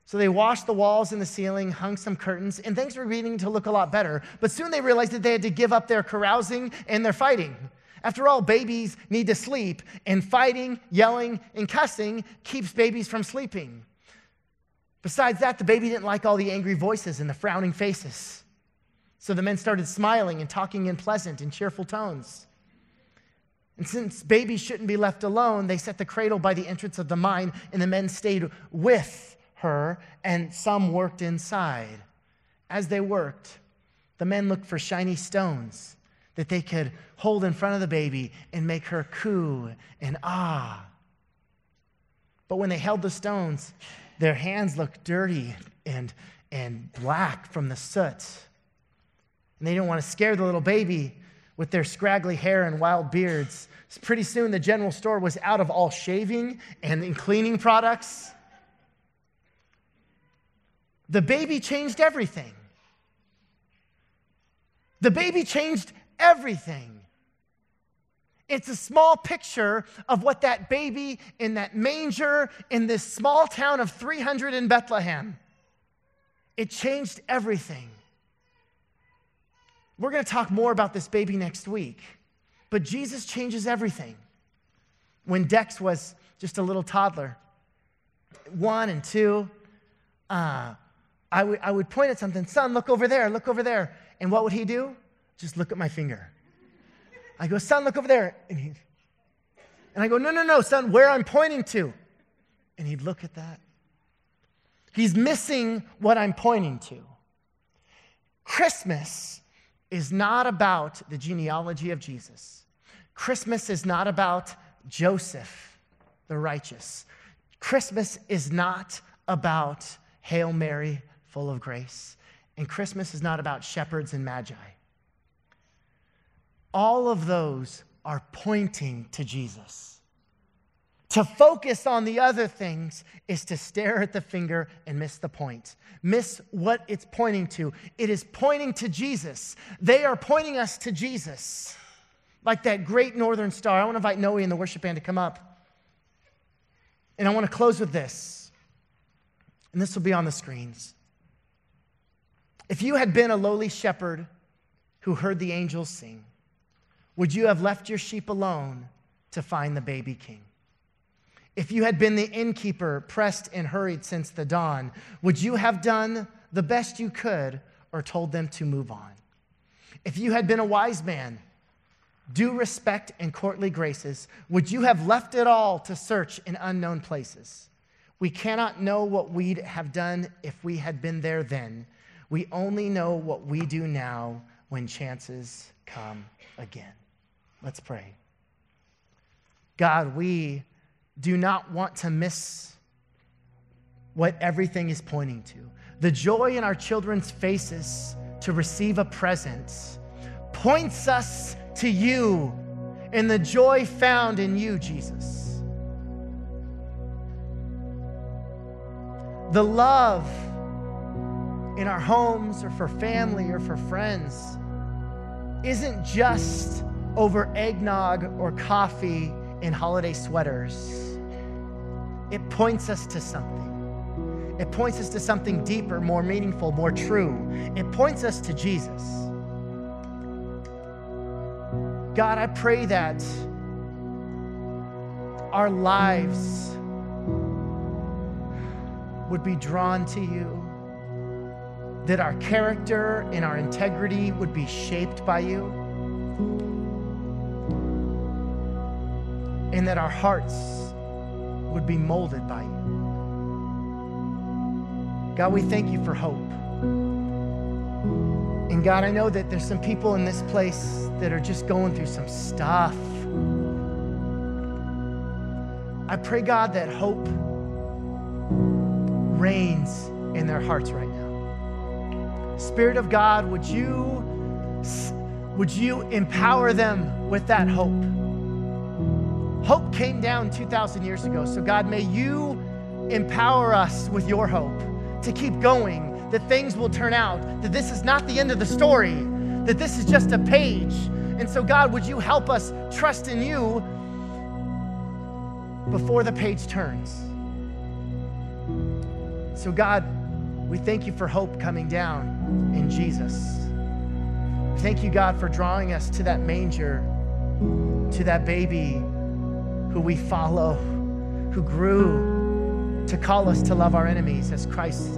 So 0.07 0.19
they 0.19 0.29
washed 0.29 0.67
the 0.67 0.73
walls 0.73 1.13
and 1.13 1.19
the 1.19 1.25
ceiling, 1.25 1.71
hung 1.71 1.97
some 1.97 2.15
curtains, 2.15 2.59
and 2.59 2.75
things 2.75 2.95
were 2.95 3.05
beginning 3.05 3.39
to 3.39 3.49
look 3.49 3.65
a 3.65 3.71
lot 3.71 3.91
better. 3.91 4.21
But 4.39 4.51
soon 4.51 4.69
they 4.69 4.79
realized 4.79 5.11
that 5.13 5.23
they 5.23 5.31
had 5.31 5.41
to 5.41 5.49
give 5.49 5.73
up 5.73 5.87
their 5.87 6.03
carousing 6.03 6.71
and 6.87 7.03
their 7.03 7.11
fighting. 7.11 7.55
After 8.03 8.27
all, 8.27 8.39
babies 8.39 8.97
need 9.09 9.25
to 9.25 9.33
sleep, 9.33 9.81
and 10.05 10.23
fighting, 10.23 10.79
yelling, 10.91 11.39
and 11.55 11.67
cussing 11.67 12.23
keeps 12.43 12.71
babies 12.71 13.07
from 13.07 13.23
sleeping. 13.23 13.83
Besides 15.05 15.39
that, 15.41 15.59
the 15.59 15.63
baby 15.63 15.89
didn't 15.89 16.03
like 16.03 16.25
all 16.25 16.35
the 16.35 16.49
angry 16.49 16.73
voices 16.73 17.19
and 17.19 17.29
the 17.29 17.33
frowning 17.35 17.73
faces. 17.73 18.41
So 19.19 19.35
the 19.35 19.43
men 19.43 19.55
started 19.55 19.87
smiling 19.87 20.41
and 20.41 20.49
talking 20.49 20.87
in 20.87 20.95
pleasant 20.95 21.41
and 21.41 21.53
cheerful 21.53 21.85
tones. 21.85 22.47
And 23.77 23.87
since 23.87 24.23
babies 24.23 24.61
shouldn't 24.61 24.87
be 24.87 24.97
left 24.97 25.23
alone, 25.23 25.67
they 25.67 25.77
set 25.77 25.99
the 25.99 26.05
cradle 26.05 26.39
by 26.39 26.55
the 26.55 26.67
entrance 26.67 26.97
of 26.97 27.07
the 27.07 27.15
mine, 27.15 27.53
and 27.71 27.79
the 27.79 27.85
men 27.85 28.09
stayed 28.09 28.49
with 28.71 29.37
her, 29.57 29.99
and 30.23 30.51
some 30.51 30.91
worked 30.91 31.21
inside. 31.21 32.01
As 32.71 32.87
they 32.87 32.99
worked, 32.99 33.59
the 34.17 34.25
men 34.25 34.49
looked 34.49 34.65
for 34.65 34.79
shiny 34.79 35.15
stones 35.15 35.97
that 36.33 36.49
they 36.49 36.63
could 36.63 36.91
hold 37.17 37.43
in 37.43 37.53
front 37.53 37.75
of 37.75 37.81
the 37.81 37.87
baby 37.87 38.31
and 38.53 38.65
make 38.65 38.85
her 38.85 39.03
coo 39.03 39.69
and 40.01 40.17
ah. 40.23 40.83
But 42.47 42.55
when 42.55 42.69
they 42.69 42.79
held 42.79 43.03
the 43.03 43.11
stones, 43.11 43.71
their 44.19 44.33
hands 44.33 44.77
look 44.77 45.03
dirty 45.03 45.55
and, 45.85 46.13
and 46.51 46.91
black 46.93 47.51
from 47.51 47.69
the 47.69 47.75
soot. 47.75 48.23
And 49.59 49.67
they 49.67 49.73
didn't 49.73 49.87
want 49.87 50.01
to 50.01 50.07
scare 50.07 50.35
the 50.35 50.43
little 50.43 50.61
baby, 50.61 51.15
with 51.57 51.71
their 51.71 51.83
scraggly 51.83 52.35
hair 52.35 52.63
and 52.63 52.79
wild 52.79 53.11
beards. 53.11 53.67
Pretty 54.01 54.23
soon, 54.23 54.51
the 54.51 54.59
general 54.59 54.91
store 54.91 55.19
was 55.19 55.37
out 55.41 55.61
of 55.61 55.69
all 55.69 55.89
shaving 55.89 56.59
and 56.83 57.15
cleaning 57.15 57.57
products. 57.57 58.31
The 61.07 61.21
baby 61.21 61.59
changed 61.59 62.01
everything. 62.01 62.51
The 64.99 65.11
baby 65.11 65.43
changed 65.43 65.93
everything. 66.19 66.99
It's 68.47 68.67
a 68.67 68.75
small 68.75 69.17
picture 69.17 69.85
of 70.07 70.23
what 70.23 70.41
that 70.41 70.69
baby 70.69 71.19
in 71.39 71.55
that 71.55 71.75
manger 71.75 72.49
in 72.69 72.85
this 72.87 73.03
small 73.03 73.47
town 73.47 73.79
of 73.79 73.91
300 73.91 74.53
in 74.53 74.67
Bethlehem. 74.67 75.37
It 76.55 76.69
changed 76.69 77.21
everything. 77.27 77.89
We're 79.97 80.11
going 80.11 80.23
to 80.23 80.29
talk 80.29 80.51
more 80.51 80.71
about 80.71 80.93
this 80.93 81.07
baby 81.07 81.37
next 81.37 81.67
week. 81.67 82.01
But 82.69 82.83
Jesus 82.83 83.25
changes 83.25 83.67
everything. 83.67 84.15
When 85.25 85.45
Dex 85.45 85.81
was 85.81 86.13
just 86.37 86.57
a 86.57 86.61
little 86.61 86.83
toddler, 86.83 87.37
one 88.51 88.89
and 88.89 89.03
two, 89.03 89.49
uh, 90.29 90.75
I, 91.31 91.39
w- 91.39 91.59
I 91.61 91.71
would 91.71 91.89
point 91.89 92.11
at 92.11 92.19
something, 92.19 92.45
son, 92.45 92.73
look 92.73 92.89
over 92.89 93.07
there, 93.07 93.29
look 93.29 93.47
over 93.47 93.63
there. 93.63 93.95
And 94.19 94.31
what 94.31 94.43
would 94.43 94.53
he 94.53 94.65
do? 94.65 94.95
Just 95.37 95.57
look 95.57 95.71
at 95.71 95.77
my 95.77 95.87
finger. 95.87 96.29
I 97.39 97.47
go, 97.47 97.57
son, 97.57 97.83
look 97.83 97.97
over 97.97 98.07
there. 98.07 98.35
And, 98.49 98.59
he, 98.59 98.71
and 99.93 100.03
I 100.03 100.07
go, 100.07 100.17
no, 100.17 100.31
no, 100.31 100.43
no, 100.43 100.61
son, 100.61 100.91
where 100.91 101.09
I'm 101.09 101.23
pointing 101.23 101.63
to. 101.65 101.93
And 102.77 102.87
he'd 102.87 103.01
look 103.01 103.23
at 103.23 103.33
that. 103.35 103.59
He's 104.93 105.15
missing 105.15 105.83
what 105.99 106.17
I'm 106.17 106.33
pointing 106.33 106.79
to. 106.79 106.97
Christmas 108.43 109.41
is 109.91 110.11
not 110.11 110.47
about 110.47 111.01
the 111.09 111.17
genealogy 111.17 111.91
of 111.91 111.99
Jesus. 111.99 112.63
Christmas 113.13 113.69
is 113.69 113.85
not 113.85 114.07
about 114.07 114.53
Joseph, 114.87 115.79
the 116.27 116.37
righteous. 116.37 117.05
Christmas 117.59 118.19
is 118.29 118.51
not 118.51 119.01
about 119.27 119.85
Hail 120.21 120.53
Mary, 120.53 121.01
full 121.23 121.49
of 121.49 121.59
grace. 121.59 122.17
And 122.57 122.69
Christmas 122.69 123.13
is 123.13 123.21
not 123.21 123.39
about 123.39 123.63
shepherds 123.63 124.13
and 124.13 124.23
magi. 124.23 124.55
All 126.75 127.07
of 127.07 127.25
those 127.25 127.85
are 128.03 128.21
pointing 128.33 129.07
to 129.13 129.23
Jesus. 129.23 130.01
To 131.09 131.23
focus 131.23 131.87
on 131.87 132.03
the 132.03 132.19
other 132.19 132.49
things 132.49 133.05
is 133.29 133.45
to 133.45 133.55
stare 133.55 134.01
at 134.01 134.11
the 134.11 134.19
finger 134.19 134.67
and 134.85 134.99
miss 134.99 135.17
the 135.17 135.29
point, 135.29 135.77
miss 136.03 136.41
what 136.51 136.81
it's 136.89 137.05
pointing 137.09 137.47
to. 137.47 137.71
It 137.97 138.09
is 138.09 138.25
pointing 138.25 138.73
to 138.73 138.89
Jesus. 138.89 139.55
They 139.79 140.03
are 140.03 140.17
pointing 140.17 140.57
us 140.57 140.77
to 140.79 140.91
Jesus, 140.91 141.77
like 142.43 142.63
that 142.63 142.83
great 142.83 143.15
northern 143.15 143.51
star. 143.51 143.79
I 143.79 143.85
want 143.85 143.95
to 143.95 143.99
invite 143.99 144.19
Noe 144.19 144.35
and 144.35 144.51
the 144.51 144.57
worship 144.57 144.81
band 144.81 144.97
to 144.97 145.01
come 145.01 145.17
up. 145.17 145.61
And 147.17 147.25
I 147.25 147.33
want 147.33 147.45
to 147.45 147.51
close 147.51 147.79
with 147.79 147.93
this, 147.93 148.51
and 149.71 149.81
this 149.81 149.95
will 149.95 150.01
be 150.01 150.11
on 150.11 150.25
the 150.25 150.31
screens. 150.33 150.93
If 152.67 152.81
you 152.81 152.95
had 152.95 153.13
been 153.13 153.31
a 153.31 153.37
lowly 153.37 153.69
shepherd 153.69 154.27
who 154.99 155.15
heard 155.15 155.39
the 155.39 155.53
angels 155.53 155.87
sing, 155.87 156.25
would 157.17 157.33
you 157.33 157.47
have 157.47 157.61
left 157.61 157.89
your 157.89 157.97
sheep 157.97 158.29
alone 158.29 158.87
to 159.31 159.41
find 159.41 159.75
the 159.75 159.81
baby 159.81 160.15
king? 160.15 160.41
If 161.55 161.71
you 161.71 161.85
had 161.85 161.97
been 161.97 162.15
the 162.15 162.29
innkeeper, 162.29 163.05
pressed 163.07 163.49
and 163.53 163.65
hurried 163.65 164.03
since 164.03 164.29
the 164.29 164.43
dawn, 164.43 164.91
would 165.21 165.41
you 165.41 165.55
have 165.55 165.81
done 165.81 166.27
the 166.51 166.63
best 166.63 166.99
you 166.99 167.09
could 167.09 167.61
or 167.93 168.01
told 168.01 168.31
them 168.31 168.49
to 168.49 168.65
move 168.65 168.91
on? 168.91 169.11
If 170.03 170.17
you 170.17 170.33
had 170.33 170.47
been 170.47 170.59
a 170.59 170.65
wise 170.65 171.01
man, 171.01 171.39
due 172.33 172.51
respect 172.51 173.13
and 173.19 173.33
courtly 173.33 173.69
graces, 173.69 174.27
would 174.49 174.69
you 174.69 174.81
have 174.81 175.07
left 175.07 175.35
it 175.35 175.47
all 175.47 175.79
to 175.79 175.95
search 175.95 176.41
in 176.45 176.57
unknown 176.59 176.99
places? 176.99 177.69
We 178.19 178.29
cannot 178.29 178.81
know 178.81 179.03
what 179.03 179.31
we'd 179.31 179.59
have 179.59 179.93
done 179.93 180.27
if 180.43 180.61
we 180.63 180.77
had 180.77 181.01
been 181.01 181.21
there 181.21 181.43
then. 181.43 181.85
We 182.29 182.47
only 182.51 182.89
know 182.89 183.13
what 183.13 183.45
we 183.45 183.65
do 183.65 183.87
now 183.87 184.41
when 184.69 184.87
chances 184.87 185.71
come 185.85 186.25
again. 186.57 186.93
Let's 187.65 187.79
pray. 187.79 188.13
God, 189.77 190.15
we 190.15 190.63
do 191.19 191.35
not 191.35 191.71
want 191.71 191.95
to 191.97 192.11
miss 192.11 192.73
what 194.13 194.37
everything 194.39 194.91
is 194.91 195.01
pointing 195.01 195.41
to. 195.43 195.57
The 195.99 196.11
joy 196.11 196.57
in 196.57 196.63
our 196.63 196.75
children's 196.75 197.31
faces 197.31 198.15
to 198.41 198.53
receive 198.53 198.99
a 198.99 199.05
present 199.05 199.97
points 200.53 201.07
us 201.07 201.55
to 201.77 201.89
you 201.89 202.53
and 203.11 203.29
the 203.29 203.39
joy 203.39 203.83
found 203.83 204.39
in 204.39 204.55
you, 204.55 204.77
Jesus. 204.77 205.63
The 209.53 209.63
love 209.63 210.29
in 211.79 211.87
our 211.87 211.99
homes 211.99 212.63
or 212.63 212.69
for 212.69 212.87
family 212.87 213.49
or 213.49 213.59
for 213.59 213.75
friends 213.75 214.59
isn't 215.63 216.05
just 216.05 216.83
over 217.15 217.51
eggnog 217.55 218.39
or 218.39 218.51
coffee 218.51 219.31
in 219.61 219.73
holiday 219.73 220.13
sweaters. 220.13 221.17
It 222.31 222.47
points 222.49 222.89
us 222.89 223.05
to 223.07 223.21
something. 223.21 224.55
It 224.59 224.71
points 224.71 224.99
us 224.99 225.09
to 225.09 225.19
something 225.19 225.63
deeper, 225.63 225.99
more 225.99 226.23
meaningful, 226.23 226.71
more 226.71 226.91
true. 226.91 227.35
It 227.75 227.91
points 227.91 228.23
us 228.23 228.39
to 228.41 228.53
Jesus. 228.53 229.03
God, 232.15 232.37
I 232.37 232.47
pray 232.47 232.85
that 232.85 233.23
our 235.51 235.69
lives 235.69 236.77
would 239.29 239.43
be 239.43 239.55
drawn 239.55 240.05
to 240.05 240.21
you, 240.21 240.63
that 242.05 242.19
our 242.19 242.33
character 242.35 243.27
and 243.33 243.43
our 243.43 243.57
integrity 243.57 244.31
would 244.31 244.53
be 244.53 244.65
shaped 244.65 245.25
by 245.25 245.39
you. 245.39 245.63
And 249.75 249.85
that 249.85 249.97
our 249.97 250.09
hearts 250.09 250.93
would 251.73 251.85
be 251.85 251.97
molded 251.97 252.47
by 252.47 252.61
you. 252.61 252.69
God, 255.35 255.51
we 255.51 255.61
thank 255.61 255.91
you 255.91 256.01
for 256.05 256.13
hope. 256.13 256.39
And 258.71 258.81
God, 258.85 259.03
I 259.03 259.11
know 259.11 259.29
that 259.29 259.49
there's 259.49 259.67
some 259.67 259.81
people 259.81 260.15
in 260.15 260.23
this 260.23 260.43
place 260.43 261.09
that 261.19 261.33
are 261.33 261.41
just 261.41 261.67
going 261.67 261.93
through 261.93 262.05
some 262.05 262.29
stuff. 262.29 262.95
I 266.07 266.15
pray, 266.15 266.41
God, 266.41 266.71
that 266.73 266.87
hope 266.87 267.27
reigns 269.37 270.05
in 270.37 270.47
their 270.47 270.61
hearts 270.61 270.91
right 270.91 271.09
now. 271.09 272.57
Spirit 272.57 272.95
of 272.95 273.09
God, 273.09 273.45
would 273.51 273.65
you, 273.65 274.23
would 275.57 275.71
you 275.71 276.03
empower 276.11 276.71
them 276.71 277.29
with 277.29 277.45
that 277.47 277.67
hope? 277.67 278.14
Hope 279.65 279.91
came 279.91 280.21
down 280.21 280.51
2,000 280.51 281.03
years 281.03 281.25
ago. 281.25 281.43
So, 281.43 281.59
God, 281.59 281.89
may 281.89 282.01
you 282.01 282.51
empower 283.09 283.73
us 283.73 284.09
with 284.09 284.29
your 284.29 284.45
hope 284.45 284.79
to 285.23 285.31
keep 285.31 285.59
going, 285.59 286.29
that 286.29 286.47
things 286.47 286.77
will 286.77 286.89
turn 286.89 287.15
out, 287.15 287.41
that 287.63 287.71
this 287.71 287.89
is 287.89 288.03
not 288.03 288.27
the 288.27 288.39
end 288.39 288.51
of 288.51 288.59
the 288.59 288.65
story, 288.65 289.15
that 289.65 289.79
this 289.79 289.97
is 289.97 290.05
just 290.05 290.31
a 290.31 290.37
page. 290.37 290.93
And 291.39 291.49
so, 291.49 291.63
God, 291.63 291.91
would 291.93 292.05
you 292.05 292.19
help 292.19 292.47
us 292.47 292.73
trust 292.95 293.27
in 293.27 293.41
you 293.41 293.79
before 295.89 296.23
the 296.23 296.31
page 296.31 296.67
turns? 296.67 297.23
So, 299.59 299.71
God, 299.71 300.03
we 300.69 300.77
thank 300.77 301.07
you 301.07 301.11
for 301.11 301.27
hope 301.27 301.59
coming 301.59 301.87
down 301.87 302.71
in 302.75 302.87
Jesus. 302.87 303.65
Thank 304.83 305.03
you, 305.03 305.09
God, 305.09 305.39
for 305.39 305.49
drawing 305.49 305.91
us 305.91 306.11
to 306.11 306.21
that 306.21 306.41
manger, 306.41 307.03
to 308.11 308.23
that 308.25 308.45
baby 308.45 309.01
who 309.95 310.01
we 310.01 310.17
follow, 310.17 310.73
who 311.53 311.63
grew 311.63 313.05
to 313.07 313.15
call 313.15 313.47
us 313.47 313.61
to 313.61 313.73
love 313.73 313.95
our 313.95 314.05
enemies 314.05 314.51
as 314.51 314.65
Christ 314.65 315.13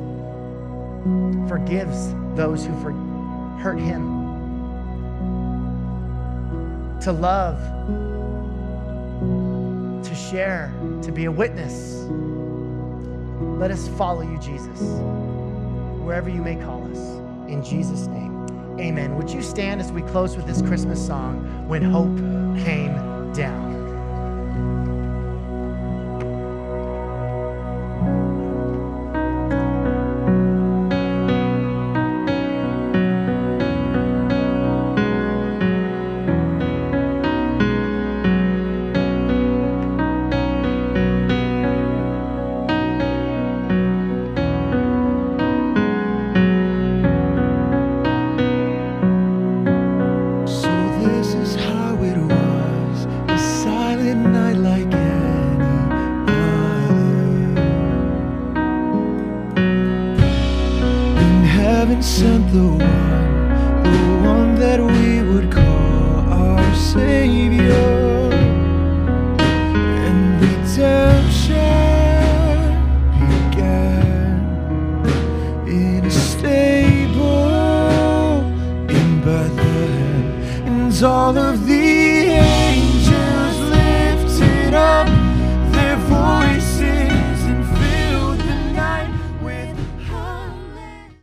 forgives 1.50 2.14
those 2.36 2.64
who 2.64 2.80
for, 2.80 2.92
hurt 3.60 3.80
him, 3.80 4.06
to 7.02 7.12
love, 7.12 7.60
to 10.04 10.14
share, 10.14 10.72
to 11.02 11.12
be 11.12 11.26
a 11.26 11.32
witness. 11.32 12.06
Let 13.60 13.72
us 13.72 13.88
follow 13.98 14.22
you, 14.22 14.38
Jesus, 14.38 14.80
wherever 16.04 16.30
you 16.30 16.44
may 16.44 16.56
call 16.56 16.88
us. 16.92 17.00
In 17.50 17.64
Jesus' 17.64 18.06
name, 18.06 18.46
amen. 18.80 19.18
Would 19.18 19.32
you 19.32 19.42
stand 19.42 19.82
as 19.82 19.92
we 19.92 20.04
close 20.04 20.38
with 20.38 20.46
this 20.46 20.62
Christmas 20.62 21.04
song, 21.04 21.68
When 21.68 21.82
Hope 21.82 22.16
Came 22.64 22.94
Down? 23.34 23.77